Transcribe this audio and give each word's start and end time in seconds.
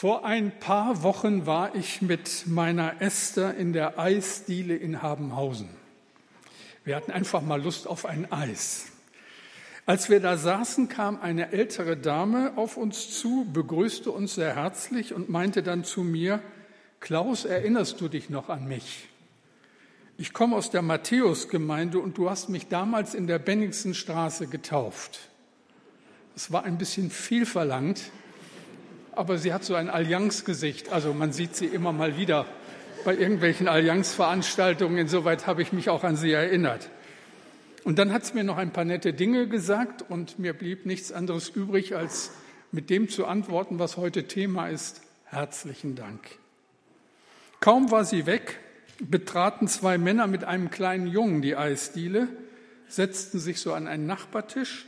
Vor 0.00 0.24
ein 0.24 0.50
paar 0.60 1.02
Wochen 1.02 1.44
war 1.44 1.74
ich 1.74 2.00
mit 2.00 2.46
meiner 2.46 3.02
Esther 3.02 3.54
in 3.54 3.74
der 3.74 3.98
Eisdiele 3.98 4.74
in 4.74 5.02
Habenhausen. 5.02 5.68
Wir 6.84 6.96
hatten 6.96 7.10
einfach 7.10 7.42
mal 7.42 7.60
Lust 7.60 7.86
auf 7.86 8.06
ein 8.06 8.32
Eis. 8.32 8.86
Als 9.84 10.08
wir 10.08 10.20
da 10.20 10.38
saßen, 10.38 10.88
kam 10.88 11.20
eine 11.20 11.52
ältere 11.52 11.98
Dame 11.98 12.54
auf 12.56 12.78
uns 12.78 13.20
zu, 13.20 13.46
begrüßte 13.52 14.10
uns 14.10 14.36
sehr 14.36 14.56
herzlich 14.56 15.12
und 15.12 15.28
meinte 15.28 15.62
dann 15.62 15.84
zu 15.84 16.02
mir, 16.02 16.40
Klaus, 17.00 17.44
erinnerst 17.44 18.00
du 18.00 18.08
dich 18.08 18.30
noch 18.30 18.48
an 18.48 18.66
mich? 18.66 19.06
Ich 20.16 20.32
komme 20.32 20.56
aus 20.56 20.70
der 20.70 20.80
Matthäusgemeinde 20.80 21.98
und 21.98 22.16
du 22.16 22.30
hast 22.30 22.48
mich 22.48 22.68
damals 22.68 23.12
in 23.12 23.26
der 23.26 23.38
Benningsenstraße 23.38 24.46
getauft. 24.46 25.28
Es 26.34 26.50
war 26.50 26.64
ein 26.64 26.78
bisschen 26.78 27.10
viel 27.10 27.44
verlangt, 27.44 28.00
aber 29.20 29.36
sie 29.36 29.52
hat 29.52 29.64
so 29.64 29.74
ein 29.74 29.90
Allianzgesicht. 29.90 30.90
Also 30.90 31.12
man 31.12 31.30
sieht 31.30 31.54
sie 31.54 31.66
immer 31.66 31.92
mal 31.92 32.16
wieder 32.16 32.46
bei 33.04 33.14
irgendwelchen 33.14 33.68
Allianzveranstaltungen. 33.68 34.96
Insoweit 34.96 35.46
habe 35.46 35.60
ich 35.60 35.74
mich 35.74 35.90
auch 35.90 36.04
an 36.04 36.16
sie 36.16 36.32
erinnert. 36.32 36.88
Und 37.84 37.98
dann 37.98 38.14
hat 38.14 38.24
sie 38.24 38.32
mir 38.32 38.44
noch 38.44 38.56
ein 38.56 38.72
paar 38.72 38.86
nette 38.86 39.12
Dinge 39.12 39.46
gesagt 39.46 40.02
und 40.08 40.38
mir 40.38 40.54
blieb 40.54 40.86
nichts 40.86 41.12
anderes 41.12 41.50
übrig, 41.50 41.94
als 41.94 42.30
mit 42.72 42.88
dem 42.88 43.10
zu 43.10 43.26
antworten, 43.26 43.78
was 43.78 43.98
heute 43.98 44.26
Thema 44.26 44.68
ist. 44.68 45.02
Herzlichen 45.26 45.96
Dank. 45.96 46.22
Kaum 47.60 47.90
war 47.90 48.06
sie 48.06 48.24
weg, 48.24 48.58
betraten 49.00 49.68
zwei 49.68 49.98
Männer 49.98 50.28
mit 50.28 50.44
einem 50.44 50.70
kleinen 50.70 51.06
Jungen 51.06 51.42
die 51.42 51.56
Eisdiele, 51.56 52.28
setzten 52.88 53.38
sich 53.38 53.60
so 53.60 53.74
an 53.74 53.86
einen 53.86 54.06
Nachbartisch 54.06 54.86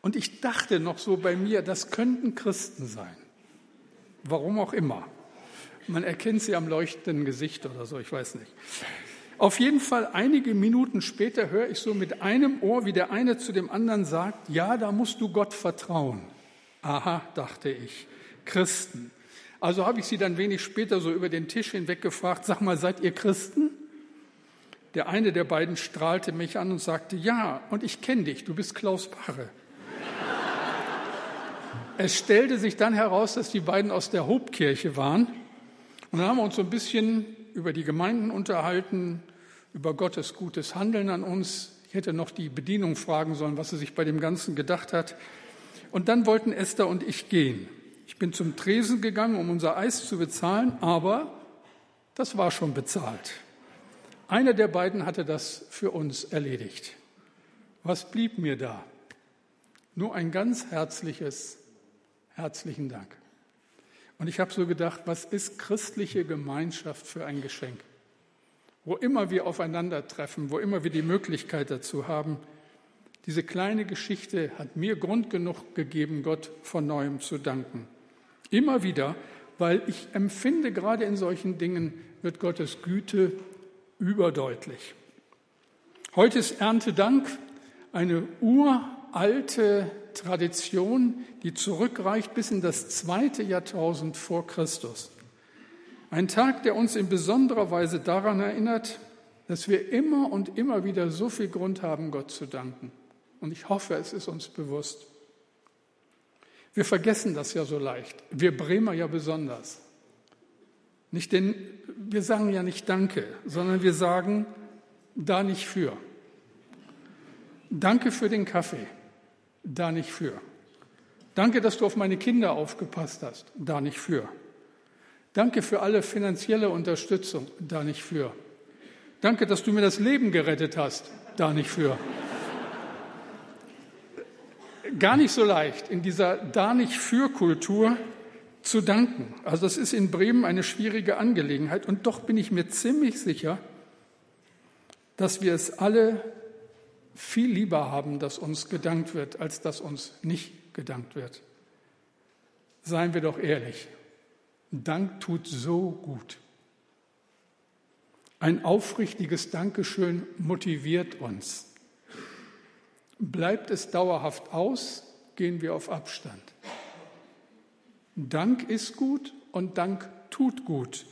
und 0.00 0.14
ich 0.14 0.40
dachte 0.40 0.78
noch 0.78 0.98
so 0.98 1.16
bei 1.16 1.34
mir, 1.34 1.62
das 1.62 1.90
könnten 1.90 2.36
Christen 2.36 2.86
sein. 2.86 3.16
Warum 4.24 4.58
auch 4.58 4.72
immer. 4.72 5.06
Man 5.86 6.02
erkennt 6.02 6.42
sie 6.42 6.56
am 6.56 6.66
leuchtenden 6.66 7.24
Gesicht 7.24 7.66
oder 7.66 7.84
so, 7.84 7.98
ich 7.98 8.10
weiß 8.10 8.36
nicht. 8.36 8.50
Auf 9.36 9.60
jeden 9.60 9.80
Fall 9.80 10.08
einige 10.12 10.54
Minuten 10.54 11.02
später 11.02 11.50
höre 11.50 11.68
ich 11.68 11.78
so 11.78 11.92
mit 11.92 12.22
einem 12.22 12.62
Ohr, 12.62 12.86
wie 12.86 12.92
der 12.92 13.10
eine 13.10 13.36
zu 13.36 13.52
dem 13.52 13.70
anderen 13.70 14.04
sagt, 14.04 14.48
ja, 14.48 14.76
da 14.76 14.92
musst 14.92 15.20
du 15.20 15.28
Gott 15.30 15.52
vertrauen. 15.52 16.22
Aha, 16.82 17.22
dachte 17.34 17.68
ich, 17.68 18.06
Christen. 18.44 19.10
Also 19.60 19.86
habe 19.86 20.00
ich 20.00 20.06
sie 20.06 20.18
dann 20.18 20.36
wenig 20.36 20.62
später 20.62 21.00
so 21.00 21.10
über 21.10 21.28
den 21.28 21.48
Tisch 21.48 21.72
hinweg 21.72 22.00
gefragt, 22.00 22.44
sag 22.44 22.60
mal, 22.60 22.76
seid 22.76 23.00
ihr 23.00 23.12
Christen? 23.12 23.70
Der 24.94 25.08
eine 25.08 25.32
der 25.32 25.44
beiden 25.44 25.76
strahlte 25.76 26.32
mich 26.32 26.58
an 26.58 26.70
und 26.70 26.78
sagte, 26.78 27.16
ja, 27.16 27.60
und 27.70 27.82
ich 27.82 28.00
kenne 28.00 28.24
dich, 28.24 28.44
du 28.44 28.54
bist 28.54 28.74
Klaus 28.74 29.10
Barre. 29.10 29.48
Es 31.96 32.18
stellte 32.18 32.58
sich 32.58 32.76
dann 32.76 32.92
heraus, 32.92 33.34
dass 33.34 33.50
die 33.50 33.60
beiden 33.60 33.92
aus 33.92 34.10
der 34.10 34.26
Hobkirche 34.26 34.96
waren. 34.96 35.26
Und 36.10 36.18
dann 36.18 36.28
haben 36.28 36.38
wir 36.38 36.42
uns 36.42 36.56
so 36.56 36.62
ein 36.62 36.70
bisschen 36.70 37.24
über 37.54 37.72
die 37.72 37.84
Gemeinden 37.84 38.32
unterhalten, 38.32 39.22
über 39.74 39.94
Gottes 39.94 40.34
gutes 40.34 40.74
Handeln 40.74 41.08
an 41.08 41.22
uns. 41.22 41.70
Ich 41.88 41.94
hätte 41.94 42.12
noch 42.12 42.32
die 42.32 42.48
Bedienung 42.48 42.96
fragen 42.96 43.36
sollen, 43.36 43.56
was 43.56 43.70
sie 43.70 43.76
sich 43.76 43.94
bei 43.94 44.04
dem 44.04 44.18
Ganzen 44.18 44.56
gedacht 44.56 44.92
hat. 44.92 45.14
Und 45.92 46.08
dann 46.08 46.26
wollten 46.26 46.52
Esther 46.52 46.88
und 46.88 47.04
ich 47.04 47.28
gehen. 47.28 47.68
Ich 48.08 48.16
bin 48.16 48.32
zum 48.32 48.56
Tresen 48.56 49.00
gegangen, 49.00 49.36
um 49.36 49.48
unser 49.48 49.76
Eis 49.76 50.08
zu 50.08 50.18
bezahlen, 50.18 50.76
aber 50.80 51.32
das 52.16 52.36
war 52.36 52.50
schon 52.50 52.74
bezahlt. 52.74 53.34
Einer 54.26 54.52
der 54.52 54.66
beiden 54.66 55.06
hatte 55.06 55.24
das 55.24 55.66
für 55.70 55.92
uns 55.92 56.24
erledigt. 56.24 56.96
Was 57.84 58.10
blieb 58.10 58.38
mir 58.38 58.56
da? 58.56 58.84
Nur 59.94 60.14
ein 60.16 60.32
ganz 60.32 60.66
herzliches 60.70 61.58
Herzlichen 62.34 62.88
Dank. 62.88 63.16
Und 64.18 64.28
ich 64.28 64.40
habe 64.40 64.52
so 64.52 64.66
gedacht, 64.66 65.02
was 65.06 65.24
ist 65.24 65.58
christliche 65.58 66.24
Gemeinschaft 66.24 67.06
für 67.06 67.26
ein 67.26 67.42
Geschenk? 67.42 67.78
Wo 68.84 68.96
immer 68.96 69.30
wir 69.30 69.46
aufeinandertreffen, 69.46 70.50
wo 70.50 70.58
immer 70.58 70.84
wir 70.84 70.90
die 70.90 71.02
Möglichkeit 71.02 71.70
dazu 71.70 72.08
haben, 72.08 72.38
diese 73.26 73.42
kleine 73.42 73.84
Geschichte 73.86 74.50
hat 74.58 74.76
mir 74.76 74.96
Grund 74.96 75.30
genug 75.30 75.74
gegeben, 75.74 76.22
Gott 76.22 76.50
von 76.62 76.86
neuem 76.86 77.20
zu 77.20 77.38
danken. 77.38 77.86
Immer 78.50 78.82
wieder, 78.82 79.14
weil 79.58 79.82
ich 79.86 80.08
empfinde, 80.12 80.72
gerade 80.72 81.04
in 81.04 81.16
solchen 81.16 81.56
Dingen 81.56 81.94
wird 82.22 82.40
Gottes 82.40 82.82
Güte 82.82 83.32
überdeutlich. 83.98 84.94
Heute 86.16 86.40
ist 86.40 86.60
Erntedank, 86.60 87.26
eine 87.92 88.28
uralte 88.40 89.90
Tradition, 90.14 91.24
die 91.42 91.54
zurückreicht 91.54 92.34
bis 92.34 92.50
in 92.50 92.60
das 92.60 92.88
zweite 92.88 93.42
Jahrtausend 93.42 94.16
vor 94.16 94.46
Christus. 94.46 95.10
Ein 96.10 96.28
Tag, 96.28 96.62
der 96.62 96.76
uns 96.76 96.96
in 96.96 97.08
besonderer 97.08 97.70
Weise 97.70 98.00
daran 98.00 98.40
erinnert, 98.40 98.98
dass 99.48 99.68
wir 99.68 99.90
immer 99.90 100.32
und 100.32 100.56
immer 100.56 100.84
wieder 100.84 101.10
so 101.10 101.28
viel 101.28 101.48
Grund 101.48 101.82
haben, 101.82 102.10
Gott 102.10 102.30
zu 102.30 102.46
danken. 102.46 102.92
Und 103.40 103.52
ich 103.52 103.68
hoffe, 103.68 103.94
es 103.94 104.12
ist 104.12 104.28
uns 104.28 104.48
bewusst. 104.48 105.06
Wir 106.72 106.84
vergessen 106.84 107.34
das 107.34 107.52
ja 107.54 107.64
so 107.64 107.78
leicht. 107.78 108.16
Wir 108.30 108.56
Bremer 108.56 108.94
ja 108.94 109.06
besonders. 109.06 109.80
Nicht 111.10 111.32
denn 111.32 111.54
wir 111.96 112.22
sagen 112.22 112.52
ja 112.52 112.62
nicht 112.62 112.88
Danke, 112.88 113.26
sondern 113.44 113.82
wir 113.82 113.92
sagen 113.92 114.46
da 115.14 115.42
nicht 115.42 115.66
für. 115.66 115.96
Danke 117.70 118.10
für 118.10 118.28
den 118.28 118.44
Kaffee 118.44 118.86
da 119.64 119.90
nicht 119.90 120.10
für. 120.10 120.40
Danke, 121.34 121.60
dass 121.60 121.78
du 121.78 121.86
auf 121.86 121.96
meine 121.96 122.16
Kinder 122.16 122.52
aufgepasst 122.52 123.22
hast, 123.22 123.46
da 123.56 123.80
nicht 123.80 123.98
für. 123.98 124.28
Danke 125.32 125.62
für 125.62 125.80
alle 125.80 126.02
finanzielle 126.02 126.68
Unterstützung, 126.68 127.48
da 127.58 127.82
nicht 127.82 128.02
für. 128.02 128.32
Danke, 129.20 129.46
dass 129.46 129.64
du 129.64 129.72
mir 129.72 129.80
das 129.80 129.98
Leben 129.98 130.30
gerettet 130.30 130.76
hast, 130.76 131.10
da 131.36 131.52
nicht 131.52 131.68
für. 131.68 131.98
Gar 134.98 135.16
nicht 135.16 135.32
so 135.32 135.42
leicht, 135.42 135.88
in 135.88 136.02
dieser 136.02 136.36
da 136.36 136.72
nicht 136.72 136.92
für 136.92 137.30
Kultur 137.30 137.96
zu 138.62 138.80
danken. 138.80 139.34
Also 139.44 139.66
das 139.66 139.76
ist 139.76 139.92
in 139.92 140.10
Bremen 140.10 140.44
eine 140.44 140.62
schwierige 140.62 141.16
Angelegenheit 141.16 141.86
und 141.86 142.06
doch 142.06 142.20
bin 142.20 142.36
ich 142.36 142.52
mir 142.52 142.68
ziemlich 142.68 143.20
sicher, 143.20 143.58
dass 145.16 145.42
wir 145.42 145.54
es 145.54 145.78
alle 145.78 146.22
viel 147.14 147.50
lieber 147.50 147.90
haben, 147.90 148.18
dass 148.18 148.38
uns 148.38 148.68
gedankt 148.68 149.14
wird, 149.14 149.40
als 149.40 149.60
dass 149.60 149.80
uns 149.80 150.12
nicht 150.22 150.74
gedankt 150.74 151.14
wird. 151.14 151.42
Seien 152.82 153.14
wir 153.14 153.20
doch 153.20 153.38
ehrlich, 153.38 153.88
Dank 154.70 155.20
tut 155.20 155.46
so 155.46 155.90
gut. 155.90 156.38
Ein 158.40 158.64
aufrichtiges 158.64 159.50
Dankeschön 159.50 160.26
motiviert 160.38 161.20
uns. 161.20 161.72
Bleibt 163.18 163.70
es 163.70 163.90
dauerhaft 163.90 164.52
aus, 164.52 165.04
gehen 165.36 165.62
wir 165.62 165.74
auf 165.74 165.88
Abstand. 165.88 166.42
Dank 168.16 168.68
ist 168.68 168.96
gut 168.96 169.32
und 169.52 169.78
Dank 169.78 170.08
tut 170.30 170.64
gut. 170.64 171.06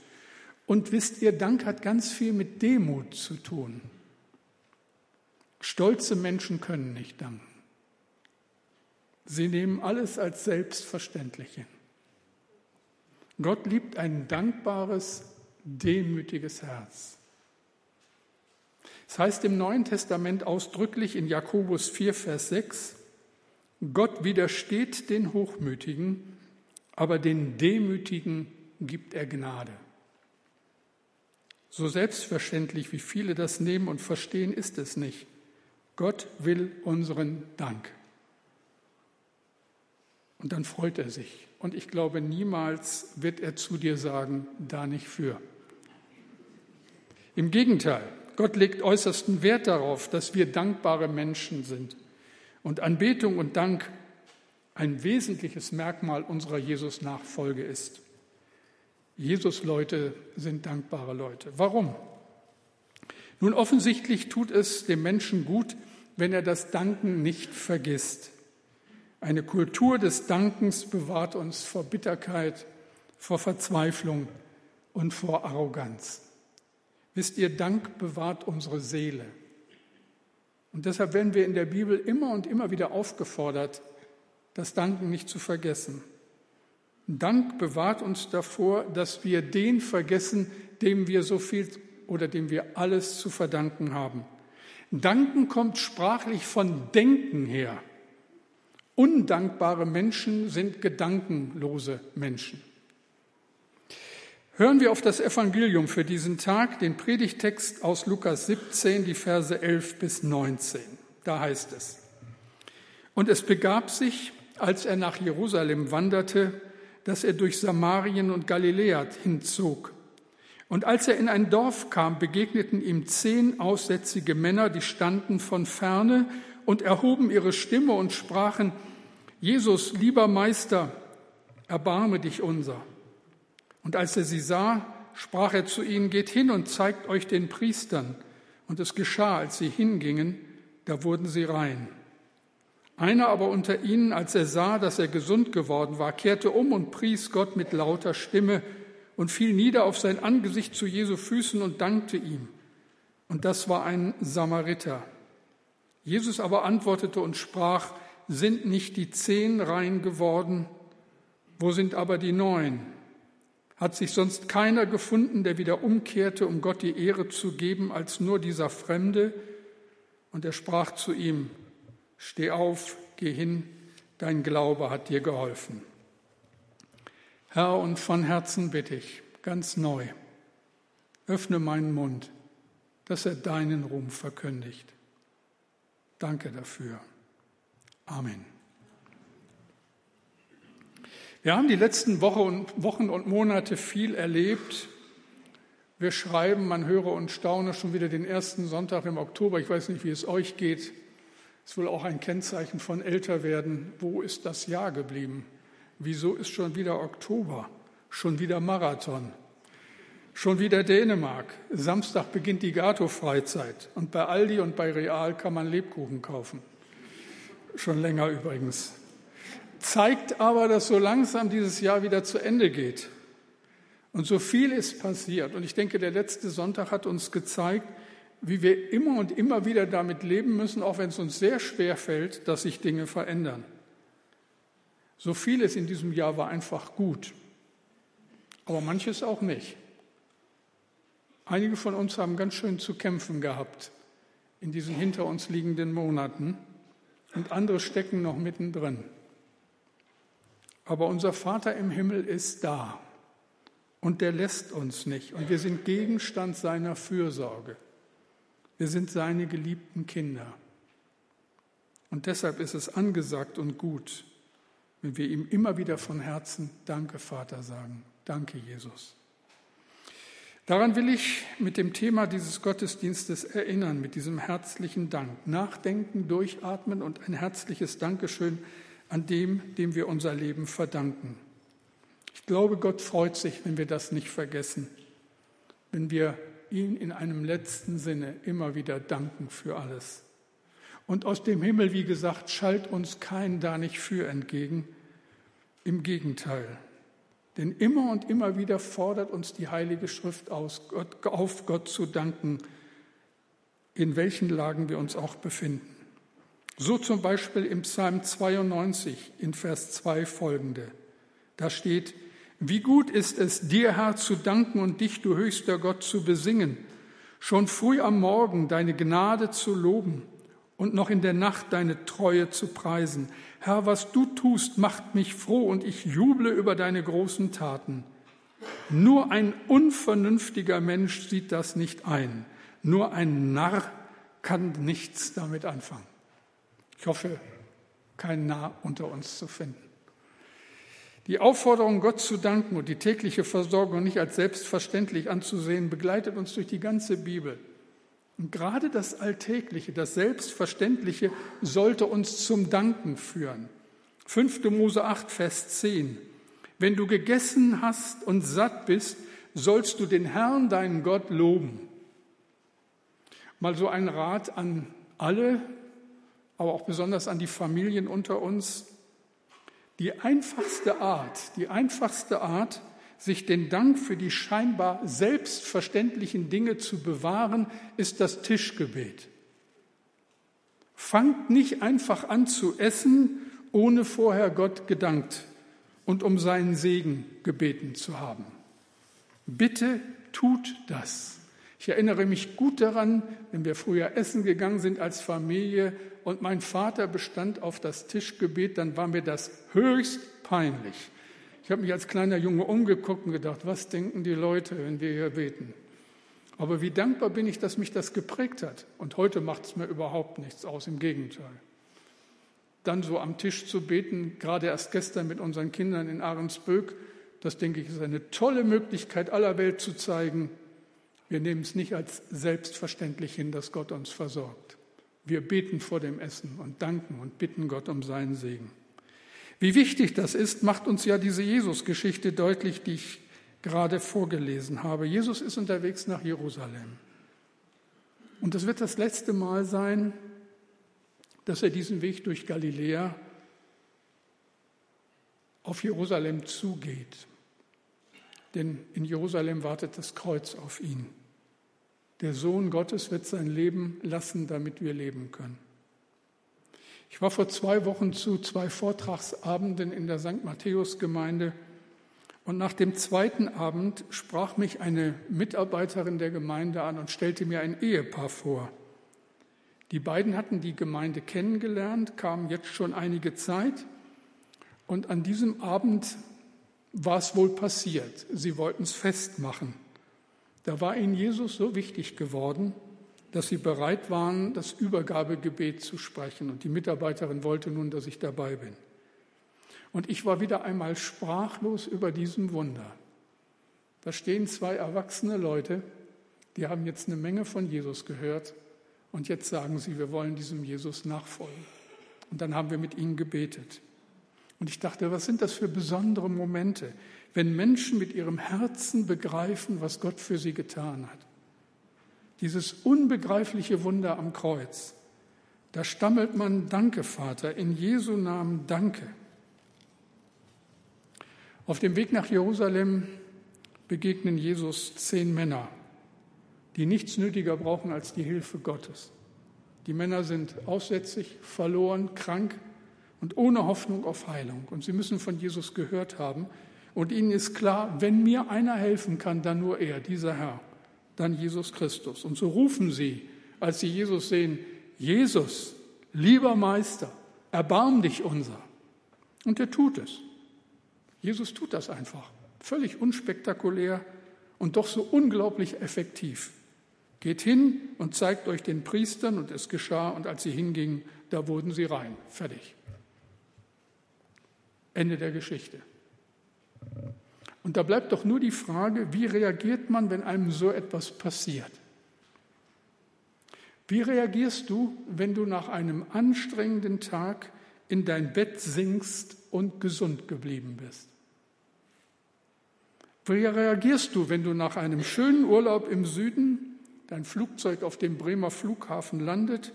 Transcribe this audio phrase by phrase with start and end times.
[0.67, 3.81] Und wisst ihr, Dank hat ganz viel mit Demut zu tun.
[5.63, 7.41] Stolze Menschen können nicht danken.
[9.25, 11.67] Sie nehmen alles als selbstverständlich hin.
[13.41, 15.25] Gott liebt ein dankbares,
[15.63, 17.17] demütiges Herz.
[19.09, 22.97] Es heißt im Neuen Testament ausdrücklich in Jakobus 4, Vers 6,
[23.95, 26.37] Gott widersteht den Hochmütigen,
[26.97, 28.49] aber den Demütigen
[28.81, 29.73] gibt er Gnade.
[31.71, 35.29] So selbstverständlich, wie viele das nehmen und verstehen, ist es nicht.
[35.97, 37.91] Gott will unseren Dank.
[40.39, 41.47] Und dann freut er sich.
[41.59, 45.41] Und ich glaube, niemals wird er zu dir sagen, da nicht für.
[47.37, 48.03] Im Gegenteil,
[48.37, 51.97] Gott legt äußersten Wert darauf, dass wir dankbare Menschen sind.
[52.63, 53.89] Und Anbetung und Dank
[54.75, 58.01] ein wesentliches Merkmal unserer Jesus-Nachfolge ist.
[59.17, 61.53] Jesus-Leute sind dankbare Leute.
[61.57, 61.95] Warum?
[63.43, 65.75] Nun, offensichtlich tut es dem Menschen gut,
[66.17, 68.31] wenn er das Danken nicht vergisst.
[69.21, 72.67] Eine Kultur des Dankens bewahrt uns vor Bitterkeit,
[73.19, 74.29] vor Verzweiflung
[74.93, 76.23] und vor Arroganz.
[77.15, 79.25] Wisst ihr, Dank bewahrt unsere Seele.
[80.73, 83.83] Und deshalb werden wir in der Bibel immer und immer wieder aufgefordert,
[84.55, 86.05] das Danken nicht zu vergessen.
[87.09, 90.49] Dank bewahrt uns davor, dass wir den vergessen,
[90.81, 91.69] dem wir so viel
[92.13, 94.27] oder dem wir alles zu verdanken haben.
[94.91, 97.83] Danken kommt sprachlich von Denken her.
[98.95, 102.63] Undankbare Menschen sind gedankenlose Menschen.
[104.57, 109.63] Hören wir auf das Evangelium für diesen Tag, den Predigtext aus Lukas 17, die Verse
[109.63, 110.83] 11 bis 19.
[111.25, 111.99] Da heißt es,
[113.15, 116.61] und es begab sich, als er nach Jerusalem wanderte,
[117.05, 119.93] dass er durch Samarien und Galiläa hinzog.
[120.73, 125.67] Und als er in ein Dorf kam, begegneten ihm zehn aussätzige Männer, die standen von
[125.67, 126.25] ferne
[126.65, 128.73] und erhoben ihre Stimme und sprachen,
[129.39, 130.91] Jesus, lieber Meister,
[131.69, 132.81] erbarme dich unser.
[133.85, 137.51] Und als er sie sah, sprach er zu ihnen, geht hin und zeigt euch den
[137.51, 138.15] Priestern.
[138.67, 140.39] Und es geschah, als sie hingingen,
[140.87, 141.87] da wurden sie rein.
[142.97, 146.91] Einer aber unter ihnen, als er sah, dass er gesund geworden war, kehrte um und
[146.93, 148.63] pries Gott mit lauter Stimme
[149.23, 152.49] und fiel nieder auf sein Angesicht zu Jesu Füßen und dankte ihm.
[153.29, 155.07] Und das war ein Samariter.
[156.03, 157.95] Jesus aber antwortete und sprach,
[158.27, 160.67] sind nicht die zehn rein geworden?
[161.61, 162.81] Wo sind aber die neun?
[163.77, 168.19] Hat sich sonst keiner gefunden, der wieder umkehrte, um Gott die Ehre zu geben, als
[168.19, 169.33] nur dieser Fremde?
[170.33, 171.49] Und er sprach zu ihm,
[172.17, 173.69] Steh auf, geh hin,
[174.19, 175.92] dein Glaube hat dir geholfen.
[177.55, 180.07] Herr, und von Herzen bitte ich, ganz neu,
[181.27, 182.31] öffne meinen Mund,
[183.05, 184.91] dass er deinen Ruhm verkündigt.
[186.19, 186.99] Danke dafür.
[188.07, 188.47] Amen.
[191.43, 194.89] Wir haben die letzten Wochen und Monate viel erlebt.
[195.99, 199.61] Wir schreiben, man höre und staune schon wieder den ersten Sonntag im Oktober.
[199.61, 200.81] Ich weiß nicht, wie es euch geht.
[201.65, 203.93] Es ist wohl auch ein Kennzeichen von Älterwerden.
[203.99, 205.45] Wo ist das Jahr geblieben?
[206.05, 207.69] Wieso ist schon wieder Oktober?
[208.11, 209.33] Schon wieder Marathon?
[210.35, 211.47] Schon wieder Dänemark.
[211.71, 213.89] Samstag beginnt die Gato-Freizeit.
[213.95, 216.61] Und bei Aldi und bei Real kann man Lebkuchen kaufen.
[217.77, 218.93] Schon länger übrigens
[219.83, 223.09] zeigt aber, dass so langsam dieses Jahr wieder zu Ende geht.
[224.13, 225.55] Und so viel ist passiert.
[225.55, 227.87] Und ich denke, der letzte Sonntag hat uns gezeigt,
[228.41, 231.97] wie wir immer und immer wieder damit leben müssen, auch wenn es uns sehr schwer
[231.97, 233.65] fällt, dass sich Dinge verändern.
[235.23, 237.33] So vieles in diesem Jahr war einfach gut,
[238.65, 239.77] aber manches auch nicht.
[241.45, 243.93] Einige von uns haben ganz schön zu kämpfen gehabt
[244.61, 246.59] in diesen hinter uns liegenden Monaten
[247.37, 249.05] und andere stecken noch mittendrin.
[250.87, 252.99] Aber unser Vater im Himmel ist da
[254.01, 257.77] und der lässt uns nicht und wir sind Gegenstand seiner Fürsorge.
[258.77, 260.53] Wir sind seine geliebten Kinder.
[262.11, 264.25] Und deshalb ist es angesagt und gut,
[265.03, 268.03] wenn wir ihm immer wieder von Herzen Danke, Vater, sagen.
[268.25, 269.15] Danke, Jesus.
[270.67, 275.45] Daran will ich mit dem Thema dieses Gottesdienstes erinnern, mit diesem herzlichen Dank.
[275.45, 278.59] Nachdenken, durchatmen und ein herzliches Dankeschön
[279.09, 281.37] an dem, dem wir unser Leben verdanken.
[282.33, 284.89] Ich glaube, Gott freut sich, wenn wir das nicht vergessen,
[285.91, 286.39] wenn wir
[286.71, 290.23] ihn in einem letzten Sinne immer wieder danken für alles.
[291.07, 294.87] Und aus dem Himmel, wie gesagt, schallt uns kein da nicht für entgegen.
[295.85, 296.79] Im Gegenteil.
[297.57, 302.07] Denn immer und immer wieder fordert uns die Heilige Schrift aus, Gott, auf Gott zu
[302.07, 302.59] danken,
[303.95, 305.87] in welchen Lagen wir uns auch befinden.
[306.79, 310.91] So zum Beispiel im Psalm 92 in Vers 2 folgende.
[311.59, 312.15] Da steht,
[312.59, 316.79] wie gut ist es, dir, Herr, zu danken und dich, du höchster Gott, zu besingen,
[317.39, 320.23] schon früh am Morgen deine Gnade zu loben
[320.83, 323.29] und noch in der Nacht deine Treue zu preisen.
[323.61, 328.03] Herr, was du tust, macht mich froh und ich juble über deine großen Taten.
[328.91, 332.47] Nur ein unvernünftiger Mensch sieht das nicht ein.
[332.83, 333.85] Nur ein Narr
[334.43, 336.07] kann nichts damit anfangen.
[336.99, 337.39] Ich hoffe,
[338.17, 339.77] kein Nah unter uns zu finden.
[341.29, 346.55] Die Aufforderung, Gott zu danken und die tägliche Versorgung nicht als selbstverständlich anzusehen, begleitet uns
[346.55, 347.61] durch die ganze Bibel.
[348.43, 351.31] Und gerade das Alltägliche, das Selbstverständliche
[351.61, 353.69] sollte uns zum Danken führen.
[354.27, 354.65] 5.
[354.65, 356.19] Mose 8, Vers 10.
[356.81, 359.17] Wenn du gegessen hast und satt bist,
[359.55, 361.89] sollst du den Herrn, deinen Gott, loben.
[363.61, 365.63] Mal so ein Rat an alle,
[366.59, 368.87] aber auch besonders an die Familien unter uns.
[370.01, 372.83] Die einfachste Art, die einfachste Art,
[373.23, 379.29] sich den Dank für die scheinbar selbstverständlichen Dinge zu bewahren, ist das Tischgebet.
[380.97, 385.45] Fangt nicht einfach an zu essen, ohne vorher Gott gedankt
[386.05, 388.45] und um seinen Segen gebeten zu haben.
[389.47, 390.01] Bitte
[390.33, 391.39] tut das.
[391.79, 395.93] Ich erinnere mich gut daran, wenn wir früher essen gegangen sind als Familie
[396.25, 401.11] und mein Vater bestand auf das Tischgebet, dann war mir das höchst peinlich.
[401.65, 405.13] Ich habe mich als kleiner Junge umgeguckt und gedacht, was denken die Leute, wenn wir
[405.13, 405.75] hier beten?
[406.59, 408.87] Aber wie dankbar bin ich, dass mich das geprägt hat.
[408.99, 411.51] Und heute macht es mir überhaupt nichts aus, im Gegenteil.
[412.85, 416.95] Dann so am Tisch zu beten, gerade erst gestern mit unseren Kindern in Ahrensböck,
[417.41, 420.51] das denke ich ist eine tolle Möglichkeit aller Welt zu zeigen,
[421.29, 424.77] wir nehmen es nicht als selbstverständlich hin, dass Gott uns versorgt.
[425.25, 428.71] Wir beten vor dem Essen und danken und bitten Gott um seinen Segen.
[429.63, 433.21] Wie wichtig das ist, macht uns ja diese Jesus-Geschichte deutlich, die ich
[433.63, 435.07] gerade vorgelesen habe.
[435.07, 436.97] Jesus ist unterwegs nach Jerusalem.
[438.41, 440.15] Und es wird das letzte Mal sein,
[441.45, 443.15] dass er diesen Weg durch Galiläa
[445.63, 447.29] auf Jerusalem zugeht.
[448.57, 451.07] Denn in Jerusalem wartet das Kreuz auf ihn.
[452.21, 455.57] Der Sohn Gottes wird sein Leben lassen, damit wir leben können.
[457.13, 460.45] Ich war vor zwei Wochen zu zwei Vortragsabenden in der St.
[460.45, 461.53] Matthäus Gemeinde
[462.47, 467.61] und nach dem zweiten Abend sprach mich eine Mitarbeiterin der Gemeinde an und stellte mir
[467.61, 468.73] ein Ehepaar vor.
[469.91, 473.85] Die beiden hatten die Gemeinde kennengelernt, kamen jetzt schon einige Zeit
[474.87, 476.17] und an diesem Abend
[476.95, 478.27] war es wohl passiert.
[478.33, 479.75] Sie wollten es festmachen.
[480.65, 482.73] Da war ihnen Jesus so wichtig geworden,
[483.33, 486.51] dass sie bereit waren, das Übergabegebet zu sprechen.
[486.51, 488.75] Und die Mitarbeiterin wollte nun, dass ich dabei bin.
[489.93, 492.95] Und ich war wieder einmal sprachlos über diesem Wunder.
[494.03, 495.83] Da stehen zwei erwachsene Leute,
[496.57, 498.55] die haben jetzt eine Menge von Jesus gehört
[499.13, 501.65] und jetzt sagen sie, wir wollen diesem Jesus nachfolgen.
[502.31, 503.81] Und dann haben wir mit ihnen gebetet.
[504.59, 506.93] Und ich dachte, was sind das für besondere Momente,
[507.35, 511.19] wenn Menschen mit ihrem Herzen begreifen, was Gott für sie getan hat.
[512.43, 514.95] Dieses unbegreifliche Wunder am Kreuz,
[515.71, 519.07] da stammelt man Danke, Vater, in Jesu Namen Danke.
[521.67, 523.07] Auf dem Weg nach Jerusalem
[523.87, 525.69] begegnen Jesus zehn Männer,
[526.77, 529.13] die nichts nötiger brauchen als die Hilfe Gottes.
[529.87, 532.59] Die Männer sind aussätzig, verloren, krank
[533.21, 534.67] und ohne Hoffnung auf Heilung.
[534.69, 536.47] Und sie müssen von Jesus gehört haben,
[536.95, 540.61] und ihnen ist klar, wenn mir einer helfen kann, dann nur er, dieser Herr,
[541.23, 542.25] dann Jesus Christus.
[542.25, 543.29] Und so rufen sie,
[543.61, 544.59] als sie Jesus sehen,
[544.99, 545.75] Jesus,
[546.13, 547.11] lieber Meister,
[547.53, 548.61] erbarm dich unser.
[549.45, 550.19] Und er tut es.
[551.21, 552.31] Jesus tut das einfach.
[552.61, 554.05] Völlig unspektakulär
[554.59, 556.53] und doch so unglaublich effektiv.
[557.21, 561.47] Geht hin und zeigt euch den Priestern und es geschah und als sie hingingen, da
[561.47, 562.17] wurden sie rein.
[562.29, 562.75] Fertig.
[564.93, 565.81] Ende der Geschichte.
[567.63, 571.71] Und da bleibt doch nur die Frage, wie reagiert man, wenn einem so etwas passiert?
[573.89, 577.53] Wie reagierst du, wenn du nach einem anstrengenden Tag
[577.89, 581.09] in dein Bett sinkst und gesund geblieben bist?
[583.25, 588.19] Wie reagierst du, wenn du nach einem schönen Urlaub im Süden dein Flugzeug auf dem
[588.19, 589.73] Bremer Flughafen landet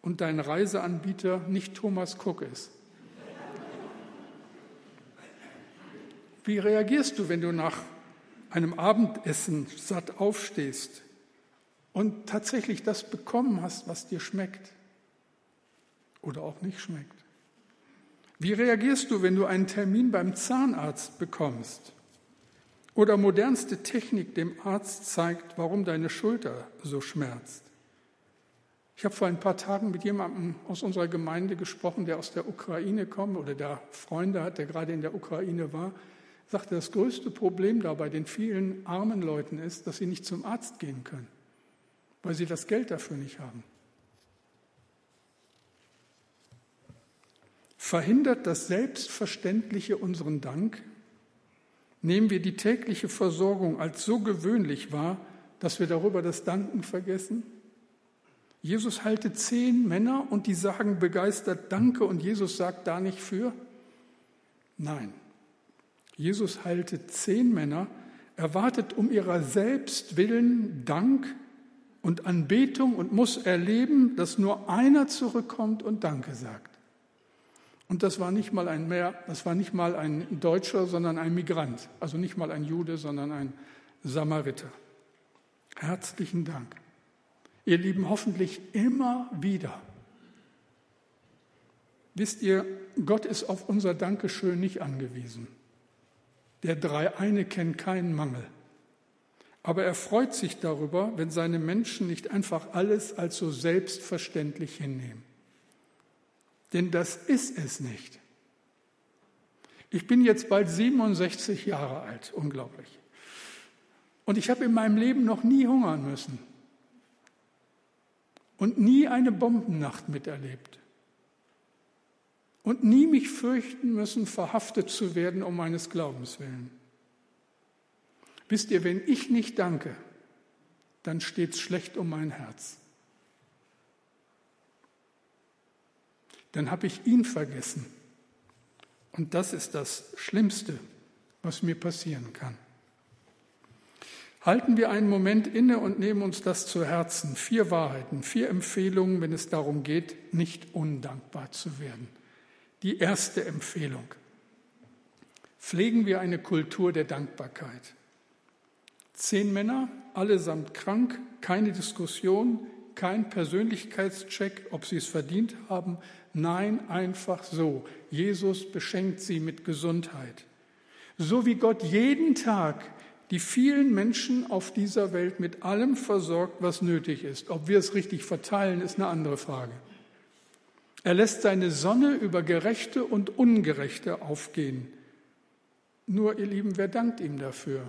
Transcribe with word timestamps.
und 0.00 0.20
dein 0.20 0.40
Reiseanbieter 0.40 1.40
nicht 1.48 1.74
Thomas 1.74 2.16
Cook 2.24 2.42
ist? 2.42 2.70
Wie 6.46 6.60
reagierst 6.60 7.18
du, 7.18 7.28
wenn 7.28 7.40
du 7.40 7.50
nach 7.50 7.76
einem 8.50 8.78
Abendessen 8.78 9.66
satt 9.76 10.20
aufstehst 10.20 11.02
und 11.92 12.28
tatsächlich 12.28 12.84
das 12.84 13.10
bekommen 13.10 13.62
hast, 13.62 13.88
was 13.88 14.06
dir 14.06 14.20
schmeckt 14.20 14.72
oder 16.22 16.42
auch 16.42 16.62
nicht 16.62 16.80
schmeckt? 16.80 17.16
Wie 18.38 18.52
reagierst 18.52 19.10
du, 19.10 19.22
wenn 19.22 19.34
du 19.34 19.44
einen 19.44 19.66
Termin 19.66 20.12
beim 20.12 20.36
Zahnarzt 20.36 21.18
bekommst 21.18 21.92
oder 22.94 23.16
modernste 23.16 23.82
Technik 23.82 24.36
dem 24.36 24.54
Arzt 24.62 25.06
zeigt, 25.06 25.58
warum 25.58 25.84
deine 25.84 26.08
Schulter 26.08 26.68
so 26.84 27.00
schmerzt? 27.00 27.64
Ich 28.94 29.04
habe 29.04 29.16
vor 29.16 29.26
ein 29.26 29.40
paar 29.40 29.56
Tagen 29.56 29.90
mit 29.90 30.04
jemandem 30.04 30.54
aus 30.68 30.84
unserer 30.84 31.08
Gemeinde 31.08 31.56
gesprochen, 31.56 32.06
der 32.06 32.18
aus 32.18 32.32
der 32.32 32.48
Ukraine 32.48 33.04
kommt 33.04 33.36
oder 33.36 33.54
der 33.56 33.82
Freunde 33.90 34.44
hat, 34.44 34.58
der 34.58 34.66
gerade 34.66 34.92
in 34.92 35.02
der 35.02 35.12
Ukraine 35.12 35.72
war 35.72 35.92
sagte, 36.48 36.74
das 36.74 36.92
größte 36.92 37.30
Problem 37.30 37.82
da 37.82 37.94
bei 37.94 38.08
den 38.08 38.26
vielen 38.26 38.86
armen 38.86 39.22
Leuten 39.22 39.58
ist, 39.58 39.86
dass 39.86 39.98
sie 39.98 40.06
nicht 40.06 40.24
zum 40.24 40.44
Arzt 40.44 40.78
gehen 40.78 41.04
können, 41.04 41.26
weil 42.22 42.34
sie 42.34 42.46
das 42.46 42.66
Geld 42.66 42.90
dafür 42.90 43.16
nicht 43.16 43.38
haben. 43.40 43.64
Verhindert 47.76 48.46
das 48.46 48.66
Selbstverständliche 48.66 49.96
unseren 49.96 50.40
Dank? 50.40 50.82
Nehmen 52.02 52.30
wir 52.30 52.40
die 52.40 52.56
tägliche 52.56 53.08
Versorgung 53.08 53.80
als 53.80 54.04
so 54.04 54.20
gewöhnlich 54.20 54.92
wahr, 54.92 55.18
dass 55.60 55.80
wir 55.80 55.86
darüber 55.86 56.22
das 56.22 56.44
Danken 56.44 56.82
vergessen? 56.82 57.42
Jesus 58.62 59.04
halte 59.04 59.32
zehn 59.32 59.86
Männer 59.86 60.26
und 60.30 60.48
die 60.48 60.54
sagen 60.54 60.98
begeistert 60.98 61.70
Danke 61.70 62.04
und 62.04 62.22
Jesus 62.22 62.56
sagt 62.56 62.86
da 62.86 62.98
nicht 62.98 63.20
für? 63.20 63.52
Nein, 64.78 65.12
Jesus 66.16 66.64
heilte 66.64 67.06
zehn 67.06 67.52
Männer, 67.52 67.86
erwartet 68.36 68.94
um 68.94 69.10
ihrer 69.10 69.42
selbst 69.42 70.16
willen 70.16 70.84
Dank 70.84 71.26
und 72.02 72.26
Anbetung 72.26 72.94
und 72.94 73.12
muss 73.12 73.36
erleben, 73.36 74.16
dass 74.16 74.38
nur 74.38 74.68
einer 74.70 75.08
zurückkommt 75.08 75.82
und 75.82 76.04
Danke 76.04 76.34
sagt. 76.34 76.76
Und 77.88 78.02
das 78.02 78.18
war 78.18 78.32
nicht 78.32 78.52
mal 78.52 78.68
ein 78.68 78.88
mehr, 78.88 79.14
das 79.26 79.46
war 79.46 79.54
nicht 79.54 79.72
mal 79.72 79.94
ein 79.94 80.40
Deutscher, 80.40 80.86
sondern 80.86 81.18
ein 81.18 81.34
Migrant. 81.34 81.88
Also 82.00 82.16
nicht 82.16 82.36
mal 82.36 82.50
ein 82.50 82.64
Jude, 82.64 82.96
sondern 82.96 83.32
ein 83.32 83.52
Samariter. 84.02 84.70
Herzlichen 85.76 86.44
Dank. 86.44 86.74
Ihr 87.64 87.78
Lieben, 87.78 88.08
hoffentlich 88.08 88.60
immer 88.72 89.30
wieder. 89.40 89.80
Wisst 92.14 92.42
ihr, 92.42 92.64
Gott 93.04 93.26
ist 93.26 93.44
auf 93.44 93.68
unser 93.68 93.94
Dankeschön 93.94 94.58
nicht 94.58 94.80
angewiesen. 94.80 95.48
Der 96.62 96.76
Dreieine 96.76 97.44
kennt 97.44 97.78
keinen 97.78 98.14
Mangel. 98.14 98.44
Aber 99.62 99.84
er 99.84 99.94
freut 99.94 100.34
sich 100.34 100.60
darüber, 100.60 101.12
wenn 101.16 101.30
seine 101.30 101.58
Menschen 101.58 102.06
nicht 102.06 102.30
einfach 102.30 102.72
alles 102.72 103.18
als 103.18 103.36
so 103.36 103.50
selbstverständlich 103.50 104.76
hinnehmen. 104.76 105.22
Denn 106.72 106.90
das 106.90 107.16
ist 107.16 107.58
es 107.58 107.80
nicht. 107.80 108.18
Ich 109.90 110.06
bin 110.06 110.24
jetzt 110.24 110.48
bald 110.48 110.68
67 110.68 111.66
Jahre 111.66 112.00
alt, 112.02 112.32
unglaublich. 112.34 112.98
Und 114.24 114.38
ich 114.38 114.50
habe 114.50 114.64
in 114.64 114.72
meinem 114.72 114.96
Leben 114.96 115.24
noch 115.24 115.44
nie 115.44 115.66
hungern 115.66 116.08
müssen 116.08 116.38
und 118.58 118.78
nie 118.78 119.06
eine 119.08 119.32
Bombennacht 119.32 120.08
miterlebt 120.08 120.78
und 122.66 122.82
nie 122.82 123.06
mich 123.06 123.28
fürchten 123.28 123.92
müssen, 123.92 124.26
verhaftet 124.26 124.90
zu 124.90 125.14
werden 125.14 125.44
um 125.44 125.54
meines 125.54 125.88
Glaubens 125.88 126.40
willen. 126.40 126.68
Wisst 128.48 128.72
ihr, 128.72 128.82
wenn 128.82 129.00
ich 129.06 129.30
nicht 129.30 129.60
danke, 129.60 129.94
dann 131.04 131.20
steht 131.20 131.54
es 131.54 131.60
schlecht 131.60 131.96
um 131.96 132.08
mein 132.08 132.32
Herz. 132.32 132.78
Dann 136.50 136.72
habe 136.72 136.88
ich 136.88 137.06
ihn 137.06 137.24
vergessen. 137.24 137.86
Und 139.12 139.34
das 139.34 139.52
ist 139.52 139.76
das 139.76 140.12
Schlimmste, 140.16 140.76
was 141.42 141.62
mir 141.62 141.76
passieren 141.76 142.32
kann. 142.32 142.58
Halten 144.40 144.76
wir 144.76 144.90
einen 144.90 145.08
Moment 145.08 145.46
inne 145.46 145.78
und 145.78 146.00
nehmen 146.00 146.22
uns 146.22 146.42
das 146.42 146.66
zu 146.66 146.84
Herzen. 146.84 147.36
Vier 147.36 147.70
Wahrheiten, 147.70 148.24
vier 148.24 148.48
Empfehlungen, 148.48 149.20
wenn 149.20 149.32
es 149.32 149.48
darum 149.50 149.84
geht, 149.84 150.34
nicht 150.34 150.74
undankbar 150.74 151.52
zu 151.52 151.78
werden. 151.78 152.15
Die 152.82 152.98
erste 152.98 153.44
Empfehlung. 153.44 154.06
Pflegen 155.58 156.06
wir 156.06 156.20
eine 156.20 156.38
Kultur 156.38 156.92
der 156.92 157.04
Dankbarkeit. 157.04 157.94
Zehn 159.14 159.52
Männer, 159.52 159.88
allesamt 160.14 160.74
krank, 160.74 161.18
keine 161.40 161.72
Diskussion, 161.72 162.66
kein 162.94 163.30
Persönlichkeitscheck, 163.30 164.66
ob 164.70 164.84
sie 164.84 164.96
es 164.96 165.06
verdient 165.06 165.54
haben. 165.68 165.98
Nein, 166.34 166.88
einfach 166.90 167.44
so. 167.44 167.86
Jesus 168.10 168.70
beschenkt 168.70 169.20
sie 169.20 169.40
mit 169.40 169.64
Gesundheit. 169.64 170.44
So 171.18 171.46
wie 171.46 171.54
Gott 171.54 171.82
jeden 171.82 172.34
Tag 172.34 172.84
die 173.30 173.40
vielen 173.40 173.92
Menschen 173.92 174.48
auf 174.50 174.72
dieser 174.72 175.12
Welt 175.12 175.40
mit 175.40 175.64
allem 175.64 175.96
versorgt, 175.96 176.62
was 176.62 176.80
nötig 176.80 177.24
ist. 177.24 177.50
Ob 177.50 177.66
wir 177.66 177.78
es 177.78 177.94
richtig 177.94 178.22
verteilen, 178.22 178.80
ist 178.80 178.96
eine 178.96 179.08
andere 179.08 179.36
Frage. 179.36 179.72
Er 181.06 181.14
lässt 181.14 181.42
seine 181.42 181.70
Sonne 181.70 182.14
über 182.14 182.42
Gerechte 182.42 183.04
und 183.04 183.38
Ungerechte 183.38 184.22
aufgehen. 184.22 184.92
Nur, 186.08 186.36
ihr 186.36 186.46
Lieben, 186.46 186.76
wer 186.78 186.88
dankt 186.88 187.20
ihm 187.20 187.38
dafür? 187.38 187.82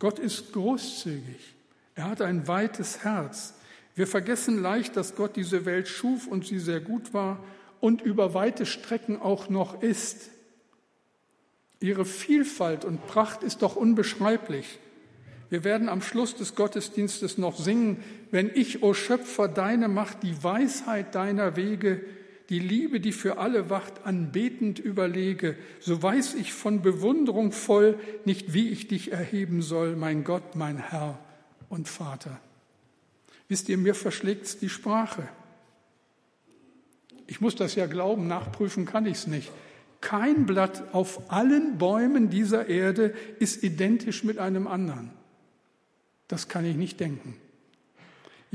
Gott 0.00 0.18
ist 0.18 0.52
großzügig. 0.54 1.54
Er 1.94 2.10
hat 2.10 2.20
ein 2.20 2.48
weites 2.48 3.04
Herz. 3.04 3.54
Wir 3.94 4.08
vergessen 4.08 4.60
leicht, 4.60 4.96
dass 4.96 5.14
Gott 5.14 5.36
diese 5.36 5.64
Welt 5.66 5.86
schuf 5.86 6.26
und 6.26 6.44
sie 6.44 6.58
sehr 6.58 6.80
gut 6.80 7.14
war 7.14 7.38
und 7.78 8.02
über 8.02 8.34
weite 8.34 8.66
Strecken 8.66 9.22
auch 9.22 9.48
noch 9.48 9.84
ist. 9.84 10.30
Ihre 11.78 12.06
Vielfalt 12.06 12.84
und 12.84 13.06
Pracht 13.06 13.44
ist 13.44 13.62
doch 13.62 13.76
unbeschreiblich. 13.76 14.80
Wir 15.48 15.62
werden 15.62 15.88
am 15.88 16.02
Schluss 16.02 16.34
des 16.34 16.56
Gottesdienstes 16.56 17.38
noch 17.38 17.56
singen, 17.56 18.02
wenn 18.30 18.50
ich, 18.54 18.82
o 18.82 18.94
Schöpfer, 18.94 19.48
deine 19.48 19.88
Macht, 19.88 20.22
die 20.22 20.42
Weisheit 20.42 21.14
deiner 21.14 21.56
Wege, 21.56 22.00
die 22.48 22.58
Liebe, 22.58 23.00
die 23.00 23.12
für 23.12 23.38
alle 23.38 23.70
wacht, 23.70 24.04
anbetend 24.04 24.78
überlege, 24.78 25.56
so 25.80 26.02
weiß 26.02 26.34
ich 26.34 26.52
von 26.52 26.82
Bewunderung 26.82 27.52
voll 27.52 27.98
nicht, 28.24 28.52
wie 28.52 28.68
ich 28.70 28.88
dich 28.88 29.12
erheben 29.12 29.62
soll, 29.62 29.96
mein 29.96 30.22
Gott, 30.22 30.54
mein 30.54 30.78
Herr 30.78 31.18
und 31.68 31.88
Vater. 31.88 32.40
Wisst 33.48 33.68
ihr, 33.68 33.78
mir 33.78 33.94
verschlägt's 33.94 34.58
die 34.58 34.68
Sprache. 34.68 35.28
Ich 37.26 37.40
muss 37.40 37.56
das 37.56 37.74
ja 37.74 37.86
glauben, 37.86 38.28
nachprüfen 38.28 38.86
kann 38.86 39.06
ich's 39.06 39.26
nicht. 39.26 39.50
Kein 40.00 40.46
Blatt 40.46 40.94
auf 40.94 41.32
allen 41.32 41.78
Bäumen 41.78 42.30
dieser 42.30 42.68
Erde 42.68 43.14
ist 43.40 43.64
identisch 43.64 44.22
mit 44.22 44.38
einem 44.38 44.68
anderen. 44.68 45.10
Das 46.28 46.48
kann 46.48 46.64
ich 46.64 46.76
nicht 46.76 47.00
denken. 47.00 47.36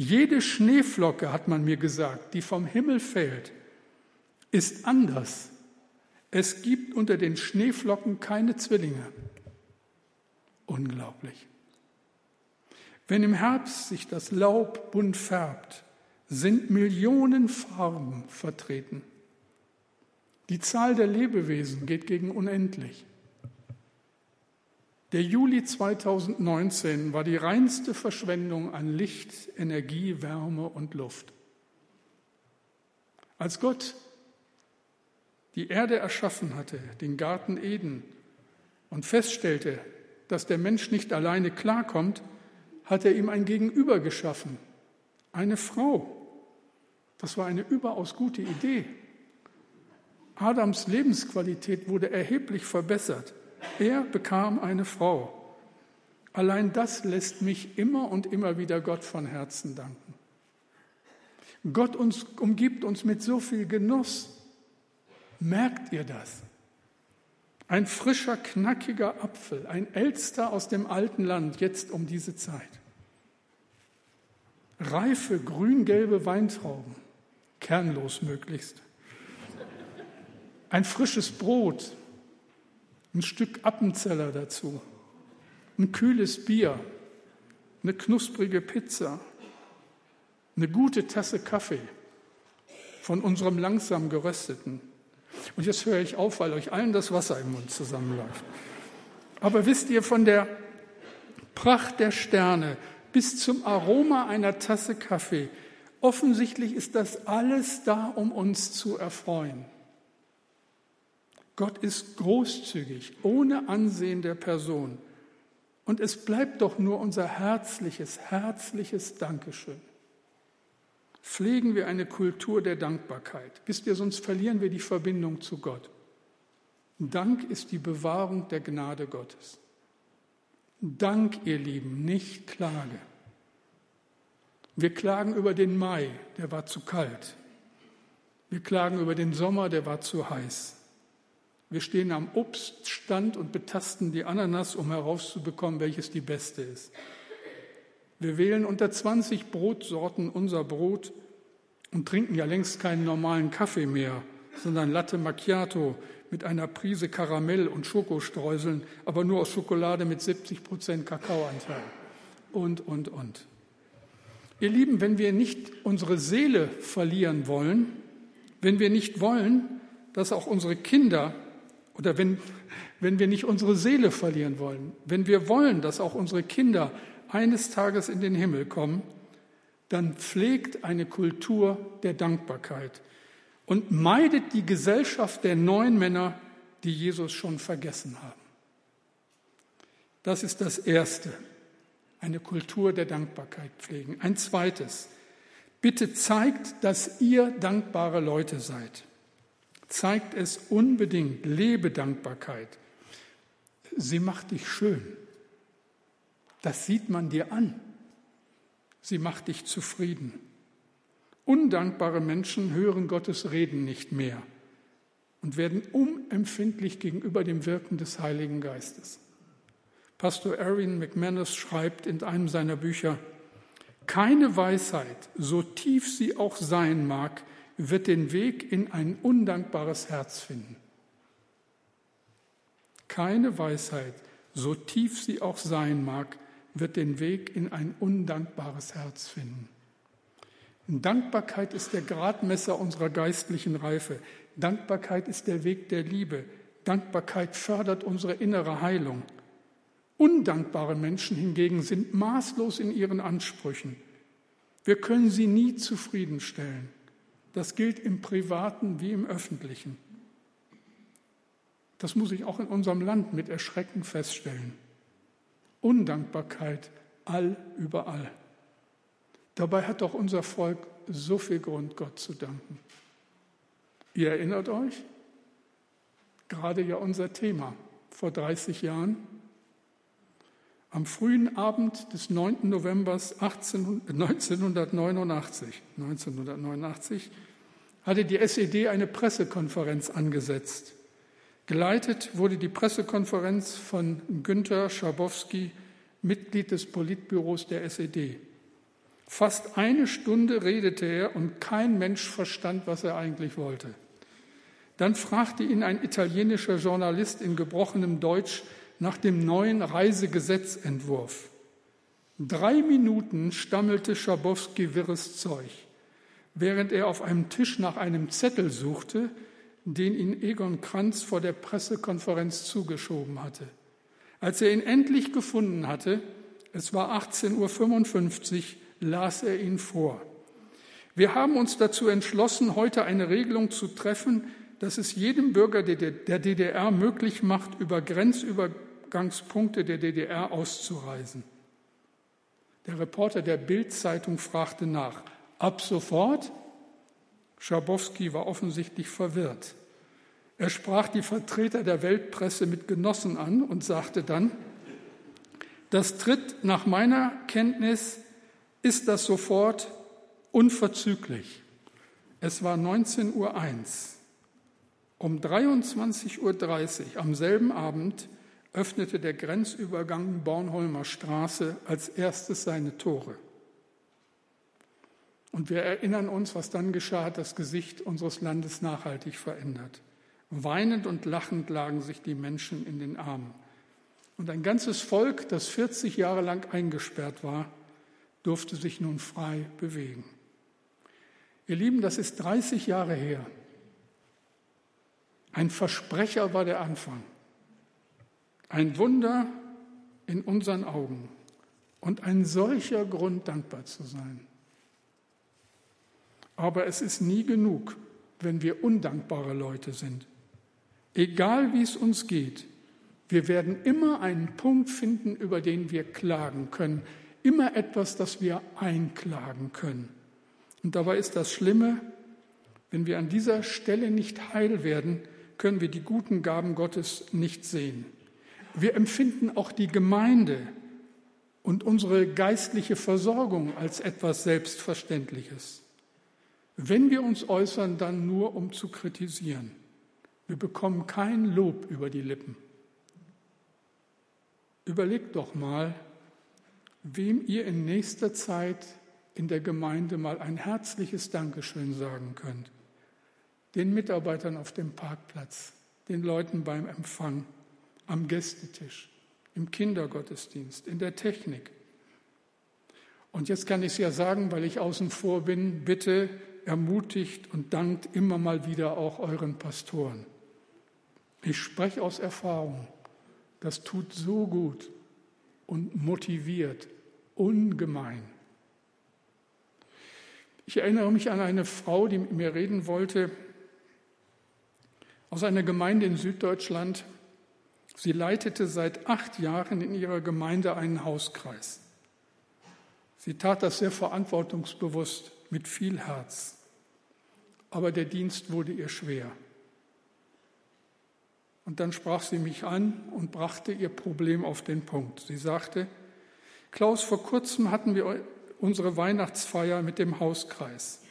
Jede 0.01 0.41
Schneeflocke, 0.41 1.31
hat 1.31 1.47
man 1.47 1.63
mir 1.63 1.77
gesagt, 1.77 2.33
die 2.33 2.41
vom 2.41 2.65
Himmel 2.65 2.99
fällt, 2.99 3.51
ist 4.49 4.85
anders. 4.87 5.51
Es 6.31 6.63
gibt 6.63 6.95
unter 6.95 7.17
den 7.17 7.37
Schneeflocken 7.37 8.19
keine 8.19 8.55
Zwillinge. 8.55 9.05
Unglaublich. 10.65 11.45
Wenn 13.07 13.21
im 13.21 13.35
Herbst 13.35 13.89
sich 13.89 14.07
das 14.07 14.31
Laub 14.31 14.91
bunt 14.91 15.17
färbt, 15.17 15.83
sind 16.27 16.71
Millionen 16.71 17.47
Farben 17.47 18.23
vertreten. 18.27 19.03
Die 20.49 20.59
Zahl 20.59 20.95
der 20.95 21.05
Lebewesen 21.05 21.85
geht 21.85 22.07
gegen 22.07 22.31
unendlich. 22.31 23.05
Der 25.11 25.23
Juli 25.23 25.63
2019 25.63 27.11
war 27.11 27.25
die 27.25 27.35
reinste 27.35 27.93
Verschwendung 27.93 28.73
an 28.73 28.87
Licht, 28.87 29.33
Energie, 29.57 30.21
Wärme 30.21 30.69
und 30.69 30.93
Luft. 30.93 31.33
Als 33.37 33.59
Gott 33.59 33.95
die 35.55 35.67
Erde 35.67 35.97
erschaffen 35.97 36.55
hatte, 36.55 36.79
den 37.01 37.17
Garten 37.17 37.57
Eden, 37.57 38.03
und 38.89 39.05
feststellte, 39.05 39.79
dass 40.27 40.45
der 40.45 40.57
Mensch 40.57 40.91
nicht 40.91 41.13
alleine 41.13 41.49
klarkommt, 41.49 42.21
hat 42.85 43.05
er 43.05 43.15
ihm 43.15 43.29
ein 43.29 43.45
Gegenüber 43.45 43.99
geschaffen, 43.99 44.57
eine 45.31 45.57
Frau. 45.57 46.17
Das 47.17 47.37
war 47.37 47.47
eine 47.47 47.61
überaus 47.67 48.15
gute 48.15 48.41
Idee. 48.41 48.85
Adams 50.35 50.87
Lebensqualität 50.87 51.87
wurde 51.87 52.11
erheblich 52.11 52.65
verbessert. 52.65 53.33
Er 53.79 54.03
bekam 54.03 54.59
eine 54.59 54.85
Frau. 54.85 55.37
Allein 56.33 56.71
das 56.71 57.03
lässt 57.03 57.41
mich 57.41 57.77
immer 57.77 58.09
und 58.09 58.25
immer 58.31 58.57
wieder 58.57 58.79
Gott 58.79 59.03
von 59.03 59.25
Herzen 59.25 59.75
danken. 59.75 60.13
Gott 61.73 61.95
uns, 61.95 62.23
umgibt 62.39 62.83
uns 62.83 63.03
mit 63.03 63.21
so 63.21 63.39
viel 63.39 63.65
Genuss. 63.65 64.29
Merkt 65.39 65.91
ihr 65.93 66.03
das? 66.03 66.41
Ein 67.67 67.85
frischer, 67.85 68.37
knackiger 68.37 69.23
Apfel, 69.23 69.65
ein 69.67 69.93
Elster 69.93 70.51
aus 70.51 70.67
dem 70.67 70.87
alten 70.87 71.23
Land, 71.23 71.61
jetzt 71.61 71.91
um 71.91 72.05
diese 72.05 72.35
Zeit. 72.35 72.69
Reife, 74.79 75.39
grün-gelbe 75.39 76.25
Weintrauben, 76.25 76.95
kernlos 77.59 78.21
möglichst. 78.21 78.81
Ein 80.69 80.83
frisches 80.83 81.31
Brot, 81.31 81.95
ein 83.13 83.21
Stück 83.21 83.59
Appenzeller 83.63 84.31
dazu, 84.31 84.81
ein 85.77 85.91
kühles 85.91 86.45
Bier, 86.45 86.79
eine 87.83 87.93
knusprige 87.93 88.61
Pizza, 88.61 89.19
eine 90.55 90.67
gute 90.67 91.07
Tasse 91.07 91.39
Kaffee 91.39 91.81
von 93.01 93.21
unserem 93.21 93.57
langsam 93.57 94.09
gerösteten. 94.09 94.79
Und 95.55 95.65
jetzt 95.65 95.85
höre 95.85 95.99
ich 95.99 96.15
auf, 96.15 96.39
weil 96.39 96.53
euch 96.53 96.71
allen 96.71 96.93
das 96.93 97.11
Wasser 97.11 97.39
im 97.39 97.51
Mund 97.53 97.71
zusammenläuft. 97.71 98.43
Aber 99.39 99.65
wisst 99.65 99.89
ihr, 99.89 100.03
von 100.03 100.23
der 100.23 100.47
Pracht 101.55 101.99
der 101.99 102.11
Sterne 102.11 102.77
bis 103.11 103.39
zum 103.39 103.65
Aroma 103.65 104.27
einer 104.27 104.59
Tasse 104.59 104.95
Kaffee, 104.95 105.49
offensichtlich 105.99 106.73
ist 106.73 106.95
das 106.95 107.27
alles 107.27 107.83
da, 107.83 108.05
um 108.15 108.31
uns 108.31 108.71
zu 108.71 108.97
erfreuen. 108.97 109.65
Gott 111.55 111.79
ist 111.79 112.17
großzügig, 112.17 113.13
ohne 113.23 113.67
Ansehen 113.69 114.21
der 114.21 114.35
Person. 114.35 114.97
Und 115.85 115.99
es 115.99 116.23
bleibt 116.23 116.61
doch 116.61 116.79
nur 116.79 116.99
unser 116.99 117.27
herzliches, 117.27 118.19
herzliches 118.19 119.17
Dankeschön. 119.17 119.81
Pflegen 121.21 121.75
wir 121.75 121.87
eine 121.87 122.05
Kultur 122.05 122.61
der 122.61 122.75
Dankbarkeit. 122.75 123.61
Wisst 123.65 123.85
ihr, 123.87 123.95
sonst 123.95 124.23
verlieren 124.23 124.61
wir 124.61 124.69
die 124.69 124.79
Verbindung 124.79 125.41
zu 125.41 125.59
Gott. 125.59 125.89
Dank 126.97 127.49
ist 127.49 127.71
die 127.71 127.77
Bewahrung 127.77 128.47
der 128.47 128.59
Gnade 128.59 129.07
Gottes. 129.07 129.57
Dank, 130.79 131.39
ihr 131.45 131.59
Lieben, 131.59 132.05
nicht 132.05 132.47
Klage. 132.47 132.99
Wir 134.75 134.93
klagen 134.93 135.35
über 135.35 135.53
den 135.53 135.77
Mai, 135.77 136.09
der 136.37 136.51
war 136.51 136.65
zu 136.65 136.79
kalt. 136.79 137.35
Wir 138.49 138.61
klagen 138.61 138.99
über 138.99 139.13
den 139.13 139.33
Sommer, 139.33 139.69
der 139.69 139.85
war 139.85 140.01
zu 140.01 140.29
heiß. 140.29 140.80
Wir 141.71 141.79
stehen 141.79 142.11
am 142.11 142.27
Obststand 142.33 143.37
und 143.37 143.53
betasten 143.53 144.11
die 144.11 144.25
Ananas, 144.25 144.75
um 144.75 144.91
herauszubekommen, 144.91 145.79
welches 145.79 146.11
die 146.11 146.19
beste 146.19 146.61
ist. 146.61 146.91
Wir 148.19 148.37
wählen 148.37 148.65
unter 148.65 148.91
20 148.91 149.51
Brotsorten 149.51 150.29
unser 150.29 150.65
Brot 150.65 151.13
und 151.93 152.09
trinken 152.09 152.35
ja 152.35 152.43
längst 152.43 152.81
keinen 152.81 153.05
normalen 153.05 153.51
Kaffee 153.51 153.85
mehr, 153.85 154.21
sondern 154.61 154.91
Latte 154.91 155.17
Macchiato 155.17 155.95
mit 156.29 156.43
einer 156.43 156.67
Prise 156.67 157.07
Karamell 157.07 157.69
und 157.69 157.87
Schokostreuseln, 157.87 158.83
aber 159.05 159.23
nur 159.23 159.39
aus 159.39 159.49
Schokolade 159.49 160.03
mit 160.03 160.21
70 160.21 160.65
Prozent 160.65 161.05
Kakaoanteil. 161.05 161.81
Und, 162.51 162.85
und, 162.85 163.07
und. 163.07 163.45
Ihr 164.59 164.69
Lieben, 164.69 164.99
wenn 164.99 165.17
wir 165.17 165.31
nicht 165.31 165.71
unsere 165.85 166.17
Seele 166.17 166.67
verlieren 166.67 167.47
wollen, 167.47 167.93
wenn 168.59 168.79
wir 168.79 168.89
nicht 168.89 169.21
wollen, 169.21 169.79
dass 170.11 170.33
auch 170.33 170.47
unsere 170.47 170.75
Kinder 170.75 171.33
oder 172.01 172.17
wenn, 172.17 172.39
wenn 172.99 173.19
wir 173.19 173.27
nicht 173.27 173.45
unsere 173.45 173.75
Seele 173.75 174.09
verlieren 174.09 174.57
wollen, 174.57 174.93
wenn 175.05 175.27
wir 175.27 175.47
wollen, 175.47 175.81
dass 175.81 175.99
auch 175.99 176.15
unsere 176.15 176.41
Kinder 176.41 176.91
eines 177.29 177.69
Tages 177.69 178.09
in 178.09 178.21
den 178.21 178.33
Himmel 178.33 178.65
kommen, 178.65 179.03
dann 179.87 180.15
pflegt 180.15 180.83
eine 180.83 181.05
Kultur 181.05 181.77
der 182.01 182.13
Dankbarkeit 182.13 183.01
und 183.67 183.91
meidet 183.91 184.53
die 184.53 184.65
Gesellschaft 184.65 185.43
der 185.43 185.55
neuen 185.55 185.99
Männer, 185.99 186.39
die 186.83 186.91
Jesus 186.91 187.31
schon 187.31 187.59
vergessen 187.59 188.17
haben. 188.23 188.41
Das 190.23 190.41
ist 190.41 190.59
das 190.59 190.79
Erste, 190.79 191.31
eine 192.19 192.39
Kultur 192.39 192.93
der 192.93 193.05
Dankbarkeit 193.05 193.71
pflegen. 193.77 194.17
Ein 194.21 194.37
zweites, 194.37 195.09
bitte 195.81 196.13
zeigt, 196.13 196.83
dass 196.83 197.21
ihr 197.21 197.51
dankbare 197.51 198.21
Leute 198.21 198.59
seid. 198.59 199.03
Zeigt 199.91 200.35
es 200.35 200.57
unbedingt. 200.69 201.45
Lebe 201.45 201.91
Dankbarkeit. 201.91 202.69
Sie 203.97 204.21
macht 204.21 204.51
dich 204.51 204.65
schön. 204.65 205.01
Das 206.61 206.85
sieht 206.85 207.09
man 207.09 207.29
dir 207.29 207.51
an. 207.51 207.77
Sie 209.01 209.17
macht 209.17 209.49
dich 209.49 209.65
zufrieden. 209.65 210.39
Undankbare 211.43 212.21
Menschen 212.21 212.73
hören 212.73 213.09
Gottes 213.09 213.51
Reden 213.51 213.83
nicht 213.83 214.13
mehr 214.13 214.41
und 215.41 215.57
werden 215.57 215.81
unempfindlich 215.91 216.99
gegenüber 216.99 217.43
dem 217.43 217.65
Wirken 217.65 217.97
des 217.97 218.19
Heiligen 218.19 218.61
Geistes. 218.61 219.19
Pastor 220.17 220.55
Erin 220.55 220.99
McManus 220.99 221.53
schreibt 221.53 222.07
in 222.07 222.23
einem 222.23 222.47
seiner 222.47 222.77
Bücher, 222.77 223.19
keine 224.07 224.55
Weisheit, 224.55 225.29
so 225.35 225.61
tief 225.61 226.15
sie 226.15 226.37
auch 226.37 226.55
sein 226.55 227.05
mag, 227.05 227.43
wird 227.89 228.07
den 228.07 228.31
Weg 228.31 228.71
in 228.71 228.91
ein 228.91 229.17
undankbares 229.23 230.09
Herz 230.09 230.39
finden. 230.39 230.75
Keine 233.07 233.57
Weisheit, 233.57 234.13
so 234.53 234.75
tief 234.75 235.21
sie 235.21 235.41
auch 235.41 235.57
sein 235.57 236.05
mag, 236.05 236.37
wird 236.73 236.95
den 236.95 237.19
Weg 237.19 237.55
in 237.55 237.71
ein 237.73 237.95
undankbares 237.99 238.95
Herz 238.95 239.27
finden. 239.27 239.67
Dankbarkeit 240.87 241.73
ist 241.73 241.93
der 241.93 242.01
Gradmesser 242.01 242.79
unserer 242.79 243.09
geistlichen 243.09 243.75
Reife. 243.75 244.19
Dankbarkeit 244.57 245.27
ist 245.27 245.47
der 245.47 245.63
Weg 245.63 245.89
der 245.89 246.03
Liebe. 246.03 246.43
Dankbarkeit 246.83 247.55
fördert 247.55 248.03
unsere 248.03 248.33
innere 248.33 248.81
Heilung. 248.81 249.23
Undankbare 250.17 250.95
Menschen 250.95 251.37
hingegen 251.37 251.81
sind 251.81 252.13
maßlos 252.13 252.79
in 252.79 252.91
ihren 252.95 253.19
Ansprüchen. 253.19 253.95
Wir 254.83 254.99
können 254.99 255.29
sie 255.29 255.47
nie 255.47 255.75
zufriedenstellen. 255.75 256.89
Das 257.53 257.75
gilt 257.75 257.99
im 257.99 258.21
privaten 258.21 258.99
wie 259.01 259.11
im 259.11 259.25
öffentlichen. 259.25 259.97
Das 261.97 262.15
muss 262.15 262.31
ich 262.31 262.45
auch 262.45 262.59
in 262.59 262.67
unserem 262.67 263.01
Land 263.01 263.33
mit 263.33 263.49
Erschrecken 263.49 264.03
feststellen. 264.03 264.73
Undankbarkeit 265.81 266.89
all 267.25 267.55
überall. 267.77 268.31
Dabei 269.55 269.83
hat 269.83 270.01
doch 270.01 270.13
unser 270.13 270.43
Volk 270.43 270.79
so 271.07 271.37
viel 271.37 271.59
Grund, 271.59 271.95
Gott 271.97 272.17
zu 272.17 272.33
danken. 272.33 272.79
Ihr 274.13 274.31
erinnert 274.31 274.69
euch? 274.69 275.03
Gerade 276.47 276.81
ja 276.81 276.95
unser 276.95 277.31
Thema 277.31 277.73
vor 278.09 278.31
30 278.31 278.81
Jahren. 278.81 279.17
Am 280.93 281.05
frühen 281.05 281.55
Abend 281.55 282.11
des 282.11 282.29
9. 282.29 282.57
November 282.63 283.13
1989, 283.13 285.81
1989 285.97 287.31
hatte 288.03 288.25
die 288.25 288.37
SED 288.37 288.89
eine 288.89 289.07
Pressekonferenz 289.07 290.09
angesetzt. 290.09 290.91
Geleitet 291.65 292.31
wurde 292.33 292.57
die 292.57 292.67
Pressekonferenz 292.67 293.75
von 293.75 294.21
Günter 294.43 294.89
Schabowski, 294.89 295.71
Mitglied 296.23 296.71
des 296.71 296.91
Politbüros 296.91 297.67
der 297.67 297.85
SED. 297.85 298.41
Fast 299.25 299.77
eine 299.77 300.07
Stunde 300.07 300.65
redete 300.65 301.05
er 301.05 301.37
und 301.37 301.61
kein 301.61 301.99
Mensch 301.99 302.27
verstand, 302.27 302.85
was 302.85 303.05
er 303.05 303.15
eigentlich 303.15 303.55
wollte. 303.55 303.93
Dann 304.97 305.15
fragte 305.15 305.63
ihn 305.63 305.83
ein 305.83 306.03
italienischer 306.03 306.75
Journalist 306.75 307.41
in 307.41 307.55
gebrochenem 307.55 308.19
Deutsch, 308.19 308.63
nach 309.01 309.17
dem 309.17 309.43
neuen 309.43 309.81
Reisegesetzentwurf. 309.81 311.49
Drei 312.37 312.83
Minuten 312.83 313.51
stammelte 313.51 314.15
Schabowski 314.15 314.93
wirres 314.93 315.37
Zeug, 315.37 315.71
während 316.53 316.91
er 316.91 317.07
auf 317.07 317.23
einem 317.23 317.49
Tisch 317.49 317.79
nach 317.79 317.97
einem 317.97 318.29
Zettel 318.29 318.69
suchte, 318.69 319.31
den 319.85 320.13
ihn 320.13 320.43
Egon 320.43 320.81
Kranz 320.81 321.23
vor 321.23 321.41
der 321.41 321.53
Pressekonferenz 321.53 322.65
zugeschoben 322.65 323.43
hatte. 323.43 323.67
Als 324.39 324.61
er 324.61 324.71
ihn 324.71 324.81
endlich 324.81 325.33
gefunden 325.33 325.87
hatte, 325.87 326.21
es 326.71 326.93
war 326.93 327.11
18.55 327.19 328.55
Uhr, 328.55 328.63
las 328.99 329.41
er 329.41 329.59
ihn 329.59 329.79
vor. 329.79 330.21
Wir 331.15 331.33
haben 331.33 331.57
uns 331.57 331.77
dazu 331.77 332.07
entschlossen, 332.07 332.75
heute 332.75 333.03
eine 333.03 333.29
Regelung 333.29 333.71
zu 333.71 333.87
treffen, 333.87 334.43
dass 334.77 334.99
es 334.99 335.15
jedem 335.15 335.53
Bürger 335.53 335.81
der 335.81 336.39
DDR 336.39 336.91
möglich 336.91 337.41
macht, 337.41 337.79
über 337.79 338.01
Grenzübergänge 338.01 338.90
Ausgangspunkte 339.11 339.83
der 339.83 339.97
DDR 339.97 340.53
auszureisen. 340.53 341.43
Der 342.87 342.97
Reporter 342.97 343.41
der 343.41 343.57
Bild-Zeitung 343.57 344.37
fragte 344.37 344.85
nach. 344.85 345.21
Ab 345.59 345.81
sofort? 345.81 346.49
Schabowski 347.59 348.31
war 348.31 348.47
offensichtlich 348.47 349.09
verwirrt. 349.09 349.75
Er 350.57 350.69
sprach 350.69 351.09
die 351.09 351.23
Vertreter 351.23 351.83
der 351.83 352.01
Weltpresse 352.01 352.65
mit 352.65 352.87
Genossen 352.87 353.35
an 353.35 353.63
und 353.63 353.83
sagte 353.83 354.23
dann, 354.23 354.51
das 355.89 356.17
tritt 356.17 356.63
nach 356.63 356.85
meiner 356.85 357.33
Kenntnis, 357.47 358.19
ist 358.81 359.09
das 359.09 359.25
sofort 359.25 359.91
unverzüglich. 360.53 361.63
Es 362.39 362.63
war 362.63 362.77
19.01 362.77 363.33
Uhr. 363.35 363.53
Um 365.17 365.41
23.30 365.41 366.39
Uhr 366.39 367.21
am 367.21 367.35
selben 367.35 367.73
Abend 367.73 368.29
öffnete 368.73 369.19
der 369.19 369.33
Grenzübergang 369.33 370.43
Bornholmer 370.43 371.03
Straße 371.03 371.75
als 371.85 372.09
erstes 372.09 372.63
seine 372.63 372.97
Tore. 372.97 373.35
Und 375.51 375.69
wir 375.69 375.81
erinnern 375.81 376.29
uns, 376.29 376.55
was 376.55 376.69
dann 376.69 376.93
geschah, 376.93 377.25
hat 377.25 377.37
das 377.37 377.55
Gesicht 377.55 378.01
unseres 378.01 378.39
Landes 378.39 378.81
nachhaltig 378.81 379.35
verändert. 379.35 380.01
Weinend 380.49 381.05
und 381.05 381.25
lachend 381.25 381.69
lagen 381.69 382.01
sich 382.01 382.21
die 382.21 382.35
Menschen 382.35 382.85
in 382.85 382.99
den 382.99 383.17
Armen. 383.17 383.53
Und 384.37 384.49
ein 384.49 384.63
ganzes 384.63 385.01
Volk, 385.01 385.49
das 385.49 385.67
40 385.67 386.17
Jahre 386.17 386.41
lang 386.41 386.71
eingesperrt 386.71 387.43
war, 387.43 387.71
durfte 388.43 388.75
sich 388.75 389.01
nun 389.01 389.19
frei 389.19 389.65
bewegen. 389.77 390.23
Ihr 391.67 391.75
Lieben, 391.75 392.01
das 392.01 392.17
ist 392.17 392.37
30 392.37 392.87
Jahre 392.87 393.13
her. 393.13 393.45
Ein 395.51 395.69
Versprecher 395.69 396.53
war 396.53 396.65
der 396.65 396.79
Anfang. 396.81 397.21
Ein 398.71 398.97
Wunder 398.97 399.47
in 400.27 400.41
unseren 400.41 400.85
Augen 400.85 401.27
und 401.99 402.23
ein 402.23 402.45
solcher 402.45 403.05
Grund, 403.05 403.49
dankbar 403.49 403.83
zu 403.83 404.03
sein. 404.03 404.39
Aber 406.55 406.87
es 406.87 407.01
ist 407.01 407.21
nie 407.21 407.43
genug, 407.43 407.97
wenn 408.39 408.61
wir 408.61 408.81
undankbare 408.81 409.53
Leute 409.53 409.91
sind. 409.91 410.25
Egal 411.13 411.73
wie 411.73 411.81
es 411.81 411.97
uns 411.97 412.27
geht, 412.27 412.65
wir 413.27 413.49
werden 413.49 413.83
immer 413.83 414.21
einen 414.21 414.55
Punkt 414.55 414.89
finden, 414.89 415.35
über 415.35 415.59
den 415.59 415.91
wir 415.91 416.05
klagen 416.05 416.71
können, 416.71 417.01
immer 417.43 417.75
etwas, 417.75 418.15
das 418.15 418.39
wir 418.39 418.61
einklagen 418.77 419.73
können. 419.73 420.07
Und 420.81 420.95
dabei 420.95 421.17
ist 421.17 421.35
das 421.35 421.51
Schlimme, 421.51 421.99
wenn 422.89 423.05
wir 423.05 423.19
an 423.19 423.27
dieser 423.27 423.63
Stelle 423.63 424.11
nicht 424.11 424.53
heil 424.53 424.85
werden, 424.85 425.19
können 425.57 425.81
wir 425.81 425.89
die 425.89 426.01
guten 426.01 426.41
Gaben 426.41 426.73
Gottes 426.73 427.25
nicht 427.33 427.65
sehen. 427.65 428.05
Wir 428.73 428.95
empfinden 428.95 429.55
auch 429.55 429.71
die 429.71 429.87
Gemeinde 429.87 430.67
und 431.63 431.83
unsere 431.83 432.27
geistliche 432.27 432.95
Versorgung 432.95 433.75
als 433.77 433.99
etwas 433.99 434.43
Selbstverständliches. 434.43 435.83
Wenn 436.77 437.11
wir 437.11 437.21
uns 437.23 437.47
äußern, 437.47 437.97
dann 437.97 438.25
nur 438.25 438.55
um 438.55 438.73
zu 438.73 438.89
kritisieren. 438.89 439.71
Wir 440.47 440.57
bekommen 440.57 441.05
kein 441.05 441.45
Lob 441.45 441.89
über 441.89 442.09
die 442.09 442.21
Lippen. 442.21 442.55
Überlegt 444.85 445.35
doch 445.35 445.53
mal, 445.53 445.93
wem 447.03 447.43
ihr 447.45 447.65
in 447.65 447.85
nächster 447.85 448.33
Zeit 448.33 448.87
in 449.35 449.47
der 449.47 449.59
Gemeinde 449.59 450.17
mal 450.17 450.39
ein 450.39 450.57
herzliches 450.57 451.29
Dankeschön 451.29 451.93
sagen 451.93 452.35
könnt. 452.35 452.71
Den 453.75 453.93
Mitarbeitern 453.93 454.57
auf 454.57 454.71
dem 454.71 454.91
Parkplatz, 454.91 455.73
den 456.09 456.23
Leuten 456.23 456.63
beim 456.63 456.87
Empfang, 456.87 457.45
am 458.11 458.27
Gästetisch, 458.27 459.09
im 459.55 459.71
Kindergottesdienst, 459.71 460.85
in 460.85 460.99
der 460.99 461.15
Technik. 461.15 461.71
Und 463.31 463.47
jetzt 463.47 463.65
kann 463.65 463.83
ich 463.83 463.93
es 463.93 463.97
ja 463.97 464.11
sagen, 464.11 464.51
weil 464.51 464.65
ich 464.65 464.79
außen 464.79 465.09
vor 465.09 465.45
bin, 465.45 465.85
bitte 465.85 466.29
ermutigt 466.65 467.53
und 467.53 467.73
dankt 467.73 468.13
immer 468.13 468.37
mal 468.37 468.65
wieder 468.65 468.97
auch 468.97 469.19
euren 469.19 469.57
Pastoren. 469.57 470.25
Ich 471.41 471.57
spreche 471.57 472.01
aus 472.01 472.19
Erfahrung. 472.19 472.85
Das 473.61 473.83
tut 473.83 474.13
so 474.13 474.45
gut 474.45 474.89
und 475.65 475.95
motiviert 475.95 476.89
ungemein. 477.35 478.23
Ich 480.65 480.77
erinnere 480.77 481.11
mich 481.13 481.31
an 481.31 481.39
eine 481.39 481.63
Frau, 481.63 482.09
die 482.09 482.17
mit 482.17 482.33
mir 482.33 482.53
reden 482.53 482.87
wollte, 482.87 483.31
aus 485.29 485.43
einer 485.43 485.63
Gemeinde 485.63 486.05
in 486.05 486.17
Süddeutschland. 486.17 487.05
Sie 488.03 488.13
leitete 488.13 488.65
seit 488.65 489.05
acht 489.05 489.37
Jahren 489.37 489.79
in 489.79 489.93
ihrer 489.93 490.21
Gemeinde 490.21 490.75
einen 490.75 491.05
Hauskreis. 491.05 491.81
Sie 493.19 493.35
tat 493.35 493.61
das 493.61 493.77
sehr 493.77 493.91
verantwortungsbewusst, 493.91 495.31
mit 495.51 495.67
viel 495.67 495.99
Herz. 495.99 496.57
Aber 497.69 497.91
der 497.91 498.05
Dienst 498.05 498.51
wurde 498.51 498.71
ihr 498.71 498.89
schwer. 498.89 499.31
Und 501.63 501.79
dann 501.79 501.91
sprach 501.91 502.23
sie 502.23 502.39
mich 502.39 502.63
an 502.63 503.03
und 503.11 503.31
brachte 503.31 503.71
ihr 503.71 503.89
Problem 503.89 504.45
auf 504.45 504.63
den 504.63 504.81
Punkt. 504.81 505.19
Sie 505.19 505.37
sagte, 505.37 505.85
Klaus, 506.71 507.03
vor 507.03 507.21
kurzem 507.21 507.69
hatten 507.69 507.93
wir 507.93 508.19
unsere 508.57 508.97
Weihnachtsfeier 508.97 509.83
mit 509.83 509.99
dem 509.99 510.19
Hauskreis. 510.19 511.03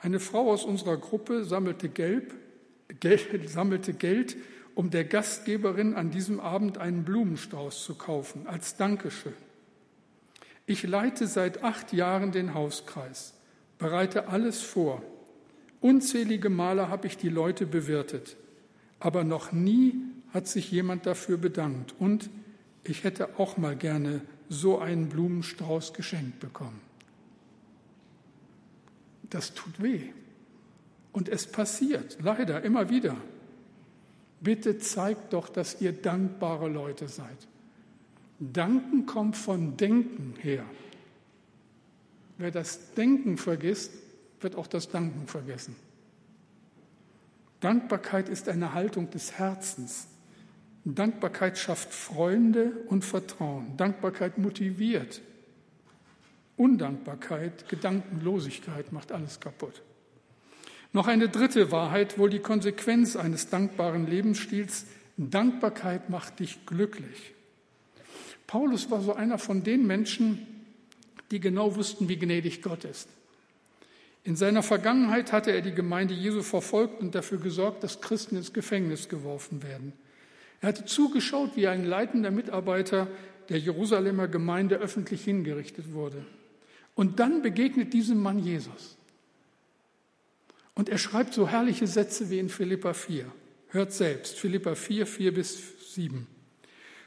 Eine 0.00 0.18
Frau 0.18 0.50
aus 0.50 0.64
unserer 0.64 0.96
Gruppe 0.96 1.44
sammelte, 1.44 1.88
Gelb, 1.88 2.34
Geld, 2.98 3.48
sammelte 3.48 3.94
Geld, 3.94 4.36
um 4.80 4.88
der 4.88 5.04
Gastgeberin 5.04 5.94
an 5.94 6.10
diesem 6.10 6.40
Abend 6.40 6.78
einen 6.78 7.04
Blumenstrauß 7.04 7.84
zu 7.84 7.96
kaufen, 7.96 8.46
als 8.46 8.78
Dankeschön. 8.78 9.34
Ich 10.64 10.84
leite 10.84 11.26
seit 11.26 11.62
acht 11.62 11.92
Jahren 11.92 12.32
den 12.32 12.54
Hauskreis, 12.54 13.34
bereite 13.76 14.28
alles 14.28 14.62
vor. 14.62 15.02
Unzählige 15.82 16.48
Male 16.48 16.88
habe 16.88 17.08
ich 17.08 17.18
die 17.18 17.28
Leute 17.28 17.66
bewirtet, 17.66 18.38
aber 19.00 19.22
noch 19.22 19.52
nie 19.52 19.96
hat 20.32 20.48
sich 20.48 20.70
jemand 20.70 21.04
dafür 21.04 21.36
bedankt. 21.36 21.94
Und 21.98 22.30
ich 22.82 23.04
hätte 23.04 23.38
auch 23.38 23.58
mal 23.58 23.76
gerne 23.76 24.22
so 24.48 24.78
einen 24.78 25.10
Blumenstrauß 25.10 25.92
geschenkt 25.92 26.40
bekommen. 26.40 26.80
Das 29.28 29.52
tut 29.52 29.82
weh. 29.82 30.04
Und 31.12 31.28
es 31.28 31.46
passiert 31.46 32.16
leider 32.22 32.62
immer 32.62 32.88
wieder. 32.88 33.18
Bitte 34.40 34.78
zeigt 34.78 35.32
doch, 35.32 35.48
dass 35.48 35.80
ihr 35.80 35.92
dankbare 35.92 36.68
Leute 36.68 37.08
seid. 37.08 37.48
Danken 38.38 39.04
kommt 39.04 39.36
von 39.36 39.76
Denken 39.76 40.34
her. 40.40 40.64
Wer 42.38 42.50
das 42.50 42.94
Denken 42.94 43.36
vergisst, 43.36 43.92
wird 44.40 44.56
auch 44.56 44.66
das 44.66 44.88
Danken 44.88 45.26
vergessen. 45.26 45.76
Dankbarkeit 47.60 48.30
ist 48.30 48.48
eine 48.48 48.72
Haltung 48.72 49.10
des 49.10 49.32
Herzens. 49.32 50.06
Dankbarkeit 50.86 51.58
schafft 51.58 51.92
Freunde 51.92 52.72
und 52.88 53.04
Vertrauen. 53.04 53.76
Dankbarkeit 53.76 54.38
motiviert. 54.38 55.20
Undankbarkeit, 56.56 57.68
Gedankenlosigkeit 57.68 58.92
macht 58.92 59.12
alles 59.12 59.40
kaputt. 59.40 59.82
Noch 60.92 61.06
eine 61.06 61.28
dritte 61.28 61.70
Wahrheit, 61.70 62.18
wohl 62.18 62.30
die 62.30 62.40
Konsequenz 62.40 63.16
eines 63.16 63.48
dankbaren 63.48 64.06
Lebensstils. 64.06 64.86
Dankbarkeit 65.16 66.10
macht 66.10 66.40
dich 66.40 66.66
glücklich. 66.66 67.34
Paulus 68.46 68.90
war 68.90 69.00
so 69.00 69.14
einer 69.14 69.38
von 69.38 69.62
den 69.62 69.86
Menschen, 69.86 70.46
die 71.30 71.38
genau 71.38 71.76
wussten, 71.76 72.08
wie 72.08 72.16
gnädig 72.18 72.62
Gott 72.62 72.84
ist. 72.84 73.08
In 74.24 74.36
seiner 74.36 74.62
Vergangenheit 74.62 75.32
hatte 75.32 75.52
er 75.52 75.62
die 75.62 75.72
Gemeinde 75.72 76.14
Jesu 76.14 76.42
verfolgt 76.42 77.00
und 77.00 77.14
dafür 77.14 77.38
gesorgt, 77.38 77.84
dass 77.84 78.00
Christen 78.00 78.36
ins 78.36 78.52
Gefängnis 78.52 79.08
geworfen 79.08 79.62
werden. 79.62 79.92
Er 80.60 80.70
hatte 80.70 80.84
zugeschaut, 80.84 81.52
wie 81.56 81.68
ein 81.68 81.84
leitender 81.84 82.30
Mitarbeiter 82.30 83.06
der 83.48 83.58
Jerusalemer 83.58 84.28
Gemeinde 84.28 84.76
öffentlich 84.76 85.24
hingerichtet 85.24 85.92
wurde. 85.92 86.24
Und 86.94 87.18
dann 87.18 87.40
begegnet 87.42 87.92
diesem 87.92 88.20
Mann 88.20 88.38
Jesus. 88.38 88.96
Und 90.74 90.88
er 90.88 90.98
schreibt 90.98 91.34
so 91.34 91.48
herrliche 91.48 91.86
Sätze 91.86 92.30
wie 92.30 92.38
in 92.38 92.48
Philippa 92.48 92.92
4. 92.92 93.26
Hört 93.68 93.92
selbst, 93.92 94.38
Philippa 94.38 94.74
4, 94.74 95.06
4 95.06 95.34
bis 95.34 95.94
7. 95.94 96.26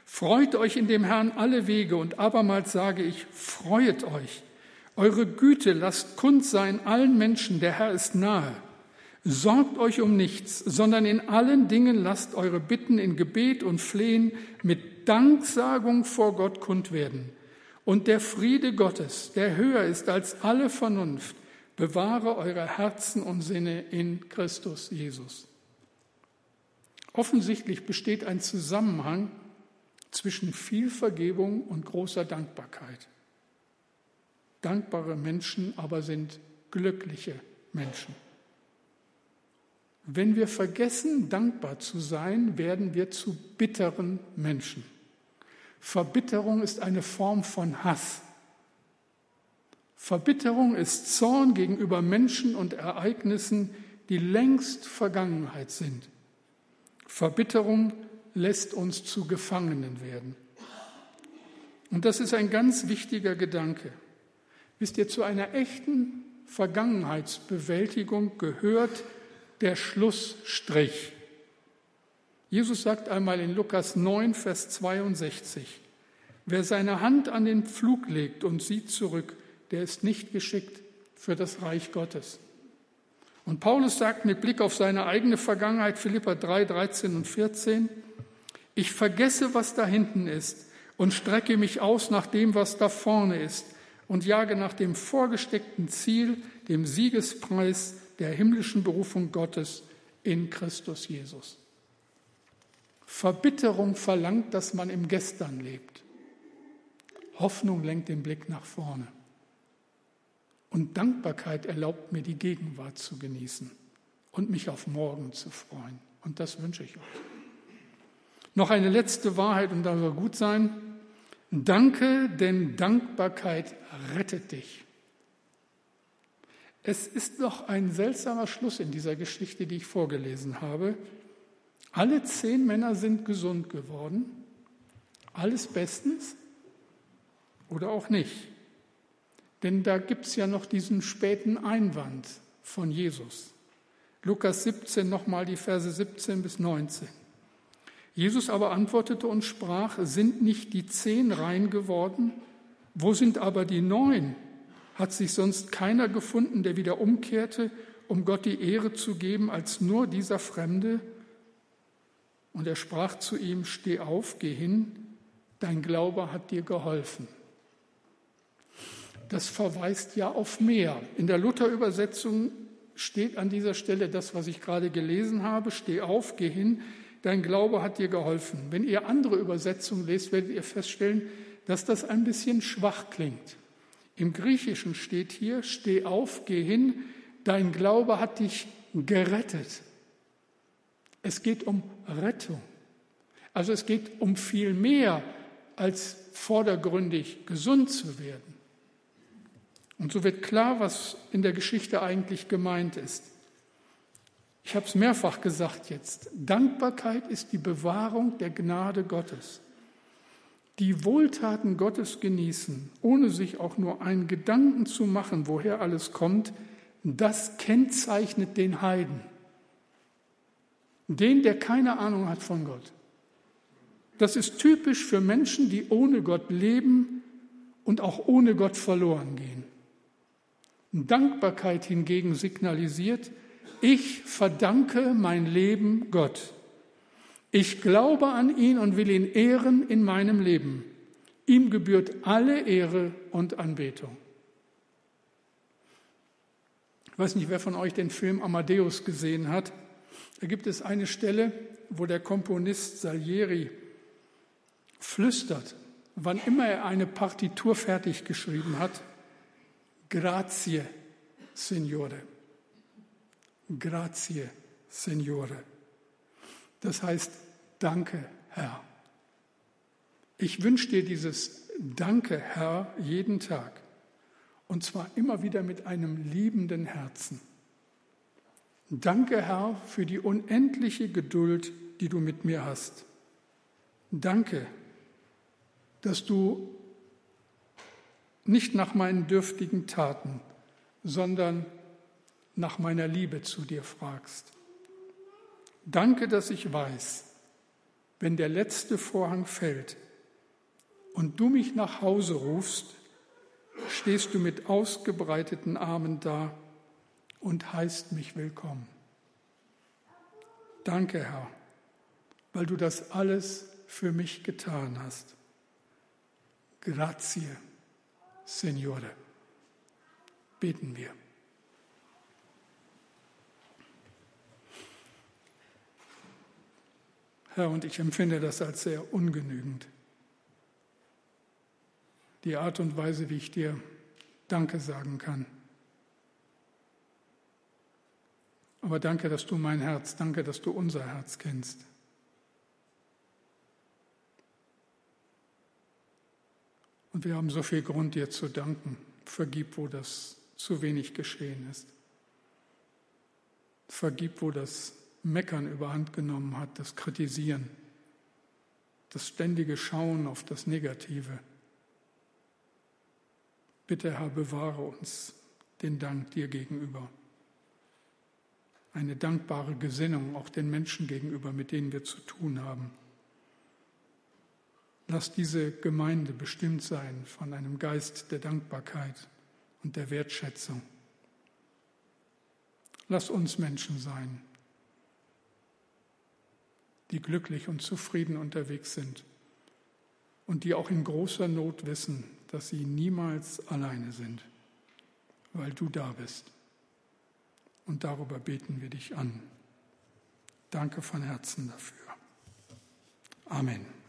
Freut 0.04 0.54
euch 0.54 0.76
in 0.76 0.86
dem 0.86 1.04
Herrn 1.04 1.32
alle 1.32 1.66
Wege 1.66 1.96
und 1.96 2.18
abermals 2.18 2.72
sage 2.72 3.02
ich, 3.02 3.26
freuet 3.32 4.04
euch. 4.04 4.42
Eure 4.96 5.26
Güte 5.26 5.72
lasst 5.72 6.16
kund 6.16 6.44
sein 6.44 6.86
allen 6.86 7.18
Menschen, 7.18 7.58
der 7.58 7.72
Herr 7.78 7.90
ist 7.90 8.14
nahe. 8.14 8.54
Sorgt 9.24 9.78
euch 9.78 10.00
um 10.02 10.16
nichts, 10.16 10.58
sondern 10.58 11.06
in 11.06 11.28
allen 11.28 11.66
Dingen 11.66 11.96
lasst 11.96 12.34
eure 12.34 12.60
Bitten 12.60 12.98
in 12.98 13.16
Gebet 13.16 13.62
und 13.62 13.80
Flehen 13.80 14.32
mit 14.62 15.08
Danksagung 15.08 16.04
vor 16.04 16.36
Gott 16.36 16.60
kund 16.60 16.92
werden. 16.92 17.30
Und 17.84 18.06
der 18.06 18.20
Friede 18.20 18.74
Gottes, 18.74 19.32
der 19.34 19.56
höher 19.56 19.82
ist 19.84 20.08
als 20.08 20.42
alle 20.42 20.70
Vernunft, 20.70 21.36
bewahre 21.76 22.36
eure 22.36 22.78
Herzen 22.78 23.22
und 23.22 23.42
Sinne 23.42 23.82
in 23.82 24.28
Christus 24.28 24.90
Jesus. 24.90 25.46
Offensichtlich 27.12 27.86
besteht 27.86 28.24
ein 28.24 28.40
Zusammenhang 28.40 29.30
zwischen 30.10 30.52
viel 30.52 30.90
Vergebung 30.90 31.62
und 31.62 31.84
großer 31.84 32.24
Dankbarkeit. 32.24 33.08
Dankbare 34.62 35.16
Menschen 35.16 35.74
aber 35.76 36.02
sind 36.02 36.40
glückliche 36.70 37.38
Menschen. 37.72 38.14
Wenn 40.06 40.36
wir 40.36 40.48
vergessen, 40.48 41.28
dankbar 41.28 41.78
zu 41.78 41.98
sein, 41.98 42.58
werden 42.58 42.94
wir 42.94 43.10
zu 43.10 43.36
bitteren 43.56 44.18
Menschen. 44.36 44.84
Verbitterung 45.80 46.62
ist 46.62 46.80
eine 46.80 47.02
Form 47.02 47.44
von 47.44 47.84
Hass. 47.84 48.22
Verbitterung 50.04 50.74
ist 50.74 51.16
Zorn 51.16 51.54
gegenüber 51.54 52.02
Menschen 52.02 52.56
und 52.56 52.74
Ereignissen, 52.74 53.70
die 54.10 54.18
längst 54.18 54.86
Vergangenheit 54.86 55.70
sind. 55.70 56.10
Verbitterung 57.06 57.94
lässt 58.34 58.74
uns 58.74 59.02
zu 59.04 59.26
Gefangenen 59.26 60.02
werden. 60.02 60.36
Und 61.90 62.04
das 62.04 62.20
ist 62.20 62.34
ein 62.34 62.50
ganz 62.50 62.86
wichtiger 62.88 63.34
Gedanke. 63.34 63.94
Wisst 64.78 64.98
ihr, 64.98 65.08
zu 65.08 65.22
einer 65.22 65.54
echten 65.54 66.22
Vergangenheitsbewältigung 66.44 68.36
gehört 68.36 69.04
der 69.62 69.74
Schlussstrich. 69.74 71.12
Jesus 72.50 72.82
sagt 72.82 73.08
einmal 73.08 73.40
in 73.40 73.54
Lukas 73.54 73.96
9, 73.96 74.34
Vers 74.34 74.68
62, 74.68 75.80
wer 76.44 76.62
seine 76.62 77.00
Hand 77.00 77.30
an 77.30 77.46
den 77.46 77.62
Pflug 77.62 78.06
legt 78.10 78.44
und 78.44 78.62
sieht 78.62 78.90
zurück, 78.90 79.34
der 79.74 79.82
ist 79.82 80.04
nicht 80.04 80.30
geschickt 80.30 80.80
für 81.16 81.34
das 81.34 81.60
Reich 81.60 81.90
Gottes. 81.90 82.38
Und 83.44 83.58
Paulus 83.58 83.98
sagt 83.98 84.24
mit 84.24 84.40
Blick 84.40 84.60
auf 84.60 84.72
seine 84.72 85.06
eigene 85.06 85.36
Vergangenheit, 85.36 85.98
Philippa 85.98 86.36
3, 86.36 86.64
13 86.64 87.16
und 87.16 87.26
14, 87.26 87.88
ich 88.76 88.92
vergesse, 88.92 89.52
was 89.52 89.74
da 89.74 89.84
hinten 89.84 90.28
ist 90.28 90.66
und 90.96 91.12
strecke 91.12 91.56
mich 91.56 91.80
aus 91.80 92.08
nach 92.10 92.28
dem, 92.28 92.54
was 92.54 92.78
da 92.78 92.88
vorne 92.88 93.42
ist 93.42 93.66
und 94.06 94.24
jage 94.24 94.54
nach 94.54 94.74
dem 94.74 94.94
vorgesteckten 94.94 95.88
Ziel, 95.88 96.36
dem 96.68 96.86
Siegespreis 96.86 97.96
der 98.20 98.30
himmlischen 98.30 98.84
Berufung 98.84 99.32
Gottes 99.32 99.82
in 100.22 100.50
Christus 100.50 101.08
Jesus. 101.08 101.58
Verbitterung 103.06 103.96
verlangt, 103.96 104.54
dass 104.54 104.72
man 104.72 104.88
im 104.88 105.08
Gestern 105.08 105.58
lebt. 105.58 106.04
Hoffnung 107.40 107.82
lenkt 107.82 108.08
den 108.08 108.22
Blick 108.22 108.48
nach 108.48 108.64
vorne. 108.64 109.08
Und 110.74 110.96
Dankbarkeit 110.96 111.66
erlaubt 111.66 112.10
mir, 112.10 112.22
die 112.22 112.34
Gegenwart 112.34 112.98
zu 112.98 113.16
genießen 113.16 113.70
und 114.32 114.50
mich 114.50 114.68
auf 114.68 114.88
morgen 114.88 115.32
zu 115.32 115.48
freuen. 115.50 116.00
Und 116.22 116.40
das 116.40 116.60
wünsche 116.60 116.82
ich 116.82 116.96
euch. 116.96 117.02
Noch 118.56 118.70
eine 118.70 118.88
letzte 118.88 119.36
Wahrheit 119.36 119.70
und 119.70 119.84
da 119.84 119.96
soll 119.96 120.10
gut 120.14 120.34
sein. 120.34 120.70
Danke, 121.52 122.28
denn 122.28 122.74
Dankbarkeit 122.74 123.72
rettet 124.16 124.50
dich. 124.50 124.82
Es 126.82 127.06
ist 127.06 127.40
doch 127.40 127.68
ein 127.68 127.92
seltsamer 127.92 128.48
Schluss 128.48 128.80
in 128.80 128.90
dieser 128.90 129.14
Geschichte, 129.14 129.68
die 129.68 129.76
ich 129.76 129.86
vorgelesen 129.86 130.60
habe. 130.60 130.96
Alle 131.92 132.24
zehn 132.24 132.66
Männer 132.66 132.96
sind 132.96 133.24
gesund 133.24 133.70
geworden. 133.70 134.24
Alles 135.34 135.68
bestens 135.68 136.34
oder 137.68 137.90
auch 137.90 138.08
nicht. 138.08 138.48
Denn 139.64 139.82
da 139.82 139.96
gibt 139.96 140.26
es 140.26 140.36
ja 140.36 140.46
noch 140.46 140.66
diesen 140.66 141.00
späten 141.00 141.56
Einwand 141.56 142.28
von 142.62 142.90
Jesus. 142.90 143.54
Lukas 144.22 144.62
17, 144.64 145.08
nochmal 145.08 145.46
die 145.46 145.56
Verse 145.56 145.90
17 145.90 146.42
bis 146.42 146.58
19. 146.58 147.08
Jesus 148.14 148.50
aber 148.50 148.72
antwortete 148.72 149.26
und 149.26 149.42
sprach, 149.42 149.98
sind 150.02 150.42
nicht 150.42 150.74
die 150.74 150.86
zehn 150.86 151.32
rein 151.32 151.70
geworden? 151.70 152.32
Wo 152.94 153.14
sind 153.14 153.38
aber 153.38 153.64
die 153.64 153.80
neun? 153.80 154.36
Hat 154.96 155.14
sich 155.14 155.32
sonst 155.32 155.72
keiner 155.72 156.08
gefunden, 156.10 156.62
der 156.62 156.76
wieder 156.76 157.00
umkehrte, 157.00 157.70
um 158.06 158.26
Gott 158.26 158.44
die 158.44 158.60
Ehre 158.60 158.92
zu 158.92 159.14
geben, 159.14 159.50
als 159.50 159.80
nur 159.80 160.06
dieser 160.06 160.38
Fremde? 160.38 161.00
Und 162.52 162.66
er 162.66 162.76
sprach 162.76 163.18
zu 163.18 163.38
ihm, 163.38 163.64
steh 163.64 163.98
auf, 163.98 164.38
geh 164.38 164.54
hin, 164.54 164.92
dein 165.58 165.80
Glaube 165.80 166.32
hat 166.32 166.50
dir 166.50 166.62
geholfen. 166.62 167.26
Das 169.34 169.48
verweist 169.48 170.14
ja 170.14 170.28
auf 170.28 170.60
mehr. 170.60 171.02
In 171.16 171.26
der 171.26 171.38
Luther-Übersetzung 171.38 172.52
steht 172.94 173.36
an 173.36 173.50
dieser 173.50 173.74
Stelle 173.74 174.08
das, 174.08 174.32
was 174.32 174.46
ich 174.46 174.60
gerade 174.60 174.90
gelesen 174.90 175.42
habe, 175.42 175.72
steh 175.72 176.02
auf, 176.02 176.36
geh 176.36 176.48
hin, 176.48 176.82
dein 177.22 177.42
Glaube 177.42 177.82
hat 177.82 177.98
dir 177.98 178.06
geholfen. 178.06 178.60
Wenn 178.70 178.84
ihr 178.84 179.08
andere 179.08 179.34
Übersetzungen 179.34 180.06
lest, 180.06 180.30
werdet 180.30 180.54
ihr 180.54 180.62
feststellen, 180.62 181.22
dass 181.66 181.84
das 181.84 182.08
ein 182.08 182.22
bisschen 182.22 182.62
schwach 182.62 183.10
klingt. 183.10 183.56
Im 184.14 184.32
Griechischen 184.32 184.94
steht 184.94 185.32
hier, 185.32 185.64
steh 185.64 186.04
auf, 186.04 186.44
geh 186.44 186.62
hin, 186.62 186.94
dein 187.42 187.72
Glaube 187.72 188.20
hat 188.20 188.38
dich 188.38 188.68
gerettet. 188.94 189.82
Es 191.22 191.42
geht 191.42 191.66
um 191.66 191.82
Rettung. 192.06 192.60
Also 193.52 193.72
es 193.72 193.84
geht 193.84 194.20
um 194.20 194.36
viel 194.36 194.74
mehr 194.74 195.24
als 195.74 196.18
vordergründig 196.30 197.46
gesund 197.46 197.90
zu 197.90 198.20
werden. 198.20 198.53
Und 199.98 200.12
so 200.12 200.24
wird 200.24 200.42
klar, 200.42 200.80
was 200.80 201.16
in 201.32 201.42
der 201.42 201.52
Geschichte 201.52 202.02
eigentlich 202.02 202.48
gemeint 202.48 202.96
ist. 202.96 203.24
Ich 204.64 204.74
habe 204.74 204.86
es 204.86 204.94
mehrfach 204.94 205.40
gesagt 205.40 205.90
jetzt. 205.90 206.30
Dankbarkeit 206.34 207.28
ist 207.28 207.52
die 207.52 207.58
Bewahrung 207.58 208.38
der 208.38 208.50
Gnade 208.50 209.04
Gottes. 209.04 209.60
Die 210.78 211.04
Wohltaten 211.04 211.76
Gottes 211.76 212.18
genießen, 212.18 212.90
ohne 213.02 213.30
sich 213.30 213.60
auch 213.60 213.78
nur 213.78 214.02
einen 214.02 214.26
Gedanken 214.26 214.86
zu 214.86 215.04
machen, 215.04 215.46
woher 215.46 215.80
alles 215.80 216.12
kommt, 216.12 216.52
das 217.04 217.58
kennzeichnet 217.58 218.56
den 218.56 218.80
Heiden. 218.80 219.20
Den, 221.06 221.42
der 221.42 221.58
keine 221.58 221.98
Ahnung 221.98 222.28
hat 222.28 222.42
von 222.42 222.64
Gott. 222.64 222.92
Das 224.18 224.36
ist 224.36 224.58
typisch 224.58 225.04
für 225.04 225.20
Menschen, 225.20 225.68
die 225.68 225.88
ohne 225.90 226.22
Gott 226.22 226.50
leben 226.50 227.22
und 227.84 228.00
auch 228.00 228.26
ohne 228.26 228.54
Gott 228.54 228.76
verloren 228.76 229.36
gehen. 229.36 229.64
Dankbarkeit 230.94 231.84
hingegen 231.84 232.36
signalisiert, 232.36 233.32
ich 233.80 234.20
verdanke 234.20 235.12
mein 235.12 235.44
Leben 235.44 236.10
Gott. 236.10 236.54
Ich 237.50 237.82
glaube 237.82 238.28
an 238.28 238.56
ihn 238.56 238.78
und 238.78 238.96
will 238.96 239.10
ihn 239.10 239.26
ehren 239.26 239.88
in 239.88 240.02
meinem 240.04 240.40
Leben. 240.40 240.84
Ihm 241.46 241.70
gebührt 241.70 242.12
alle 242.22 242.62
Ehre 242.62 243.12
und 243.32 243.58
Anbetung. 243.58 244.16
Ich 247.12 247.18
weiß 247.18 247.36
nicht, 247.36 247.48
wer 247.48 247.60
von 247.60 247.74
euch 247.74 247.92
den 247.92 248.10
Film 248.10 248.40
Amadeus 248.40 249.04
gesehen 249.04 249.48
hat. 249.48 249.72
Da 250.40 250.46
gibt 250.46 250.66
es 250.66 250.80
eine 250.80 251.06
Stelle, 251.06 251.52
wo 251.90 252.06
der 252.06 252.20
Komponist 252.20 253.00
Salieri 253.00 253.70
flüstert, 254.98 255.74
wann 256.16 256.40
immer 256.46 256.66
er 256.66 256.84
eine 256.84 257.06
Partitur 257.06 257.74
fertig 257.74 258.24
geschrieben 258.24 258.78
hat, 258.78 259.02
Grazie, 260.08 260.82
Signore. 261.54 262.22
Grazie, 263.78 264.48
Signore. 264.88 265.62
Das 266.80 267.02
heißt, 267.02 267.32
danke, 267.78 268.24
Herr. 268.50 268.82
Ich 270.38 270.62
wünsche 270.62 270.88
dir 270.88 271.04
dieses 271.04 271.64
Danke, 271.78 272.38
Herr, 272.38 272.94
jeden 272.98 273.40
Tag. 273.40 273.80
Und 274.68 274.84
zwar 274.84 275.10
immer 275.16 275.42
wieder 275.42 275.62
mit 275.62 275.86
einem 275.86 276.30
liebenden 276.30 276.86
Herzen. 276.86 277.40
Danke, 278.90 279.42
Herr, 279.42 279.80
für 279.86 280.06
die 280.06 280.18
unendliche 280.18 281.08
Geduld, 281.08 281.72
die 282.00 282.08
du 282.08 282.20
mit 282.20 282.44
mir 282.44 282.64
hast. 282.64 283.04
Danke, 284.10 284.66
dass 286.02 286.24
du 286.24 286.74
nicht 288.44 288.74
nach 288.74 288.94
meinen 288.94 289.26
dürftigen 289.26 289.86
Taten, 289.86 290.40
sondern 291.02 291.66
nach 292.56 292.78
meiner 292.78 293.08
Liebe 293.08 293.42
zu 293.42 293.62
dir 293.62 293.82
fragst. 293.82 294.52
Danke, 295.84 296.28
dass 296.28 296.50
ich 296.50 296.72
weiß, 296.72 297.24
wenn 298.20 298.36
der 298.36 298.48
letzte 298.48 298.96
Vorhang 298.96 299.44
fällt 299.46 299.96
und 301.12 301.40
du 301.40 301.48
mich 301.48 301.74
nach 301.74 302.00
Hause 302.00 302.34
rufst, 302.34 302.94
stehst 303.88 304.32
du 304.34 304.38
mit 304.38 304.68
ausgebreiteten 304.68 305.76
Armen 305.76 306.20
da 306.20 306.56
und 307.40 307.72
heißt 307.72 308.12
mich 308.12 308.36
willkommen. 308.36 308.88
Danke, 310.84 311.24
Herr, 311.24 311.50
weil 312.52 312.66
du 312.66 312.76
das 312.76 313.10
alles 313.10 313.68
für 313.86 314.12
mich 314.12 314.44
getan 314.44 314.98
hast. 315.02 315.34
Grazie, 316.80 317.48
Signore. 318.44 319.10
Beten 320.60 320.96
wir. 320.96 321.10
Herr, 327.54 327.70
und 327.70 327.84
ich 327.84 327.98
empfinde 327.98 328.40
das 328.40 328.60
als 328.60 328.82
sehr 328.82 329.12
ungenügend. 329.12 329.86
Die 332.42 332.56
Art 332.56 332.80
und 332.80 332.96
Weise, 332.96 333.30
wie 333.30 333.36
ich 333.36 333.50
dir 333.50 333.80
Danke 334.48 334.80
sagen 334.80 335.18
kann. 335.18 335.46
Aber 338.82 339.00
danke, 339.00 339.30
dass 339.30 339.46
du 339.46 339.56
mein 339.56 339.80
Herz, 339.80 340.16
danke, 340.16 340.44
dass 340.44 340.60
du 340.60 340.70
unser 340.70 341.06
Herz 341.06 341.38
kennst. 341.38 341.86
Und 347.14 347.24
wir 347.24 347.36
haben 347.36 347.48
so 347.48 347.62
viel 347.62 347.80
Grund, 347.80 348.16
dir 348.16 348.28
zu 348.28 348.48
danken. 348.48 348.96
Vergib, 349.24 349.76
wo 349.76 349.86
das 349.86 350.36
zu 350.56 350.82
wenig 350.82 351.14
geschehen 351.14 351.70
ist. 351.70 351.86
Vergib, 353.88 354.42
wo 354.42 354.50
das 354.50 354.94
Meckern 355.22 355.70
überhand 355.70 356.12
genommen 356.12 356.58
hat, 356.58 356.76
das 356.76 356.96
Kritisieren, 356.96 357.70
das 359.10 359.28
ständige 359.28 359.76
Schauen 359.76 360.26
auf 360.26 360.42
das 360.42 360.66
Negative. 360.66 361.38
Bitte, 363.86 364.18
Herr, 364.18 364.30
bewahre 364.30 364.82
uns 364.82 365.34
den 365.82 366.00
Dank 366.00 366.32
dir 366.32 366.48
gegenüber. 366.48 367.08
Eine 368.92 369.14
dankbare 369.14 369.76
Gesinnung 369.76 370.34
auch 370.34 370.48
den 370.48 370.68
Menschen 370.68 371.06
gegenüber, 371.06 371.52
mit 371.52 371.70
denen 371.70 371.92
wir 371.92 372.02
zu 372.02 372.18
tun 372.22 372.60
haben. 372.60 372.90
Lass 375.08 375.32
diese 375.32 375.70
Gemeinde 375.70 376.32
bestimmt 376.32 376.82
sein 376.82 377.24
von 377.26 377.52
einem 377.52 377.78
Geist 377.78 378.30
der 378.30 378.38
Dankbarkeit 378.38 379.28
und 379.82 379.96
der 379.96 380.10
Wertschätzung. 380.10 380.82
Lass 383.08 383.28
uns 383.28 383.58
Menschen 383.58 383.98
sein, 383.98 384.40
die 387.10 387.20
glücklich 387.20 387.68
und 387.68 387.82
zufrieden 387.82 388.38
unterwegs 388.38 388.94
sind 388.94 389.24
und 390.46 390.64
die 390.64 390.74
auch 390.74 390.90
in 390.90 391.04
großer 391.04 391.48
Not 391.48 391.84
wissen, 391.84 392.24
dass 392.48 392.68
sie 392.68 392.84
niemals 392.84 393.66
alleine 393.68 394.12
sind, 394.12 394.42
weil 395.52 395.72
du 395.72 395.88
da 395.88 396.12
bist. 396.12 396.50
Und 397.86 398.04
darüber 398.04 398.38
beten 398.38 398.80
wir 398.80 398.88
dich 398.88 399.16
an. 399.16 399.42
Danke 400.70 401.02
von 401.02 401.22
Herzen 401.22 401.68
dafür. 401.68 402.06
Amen. 403.46 404.03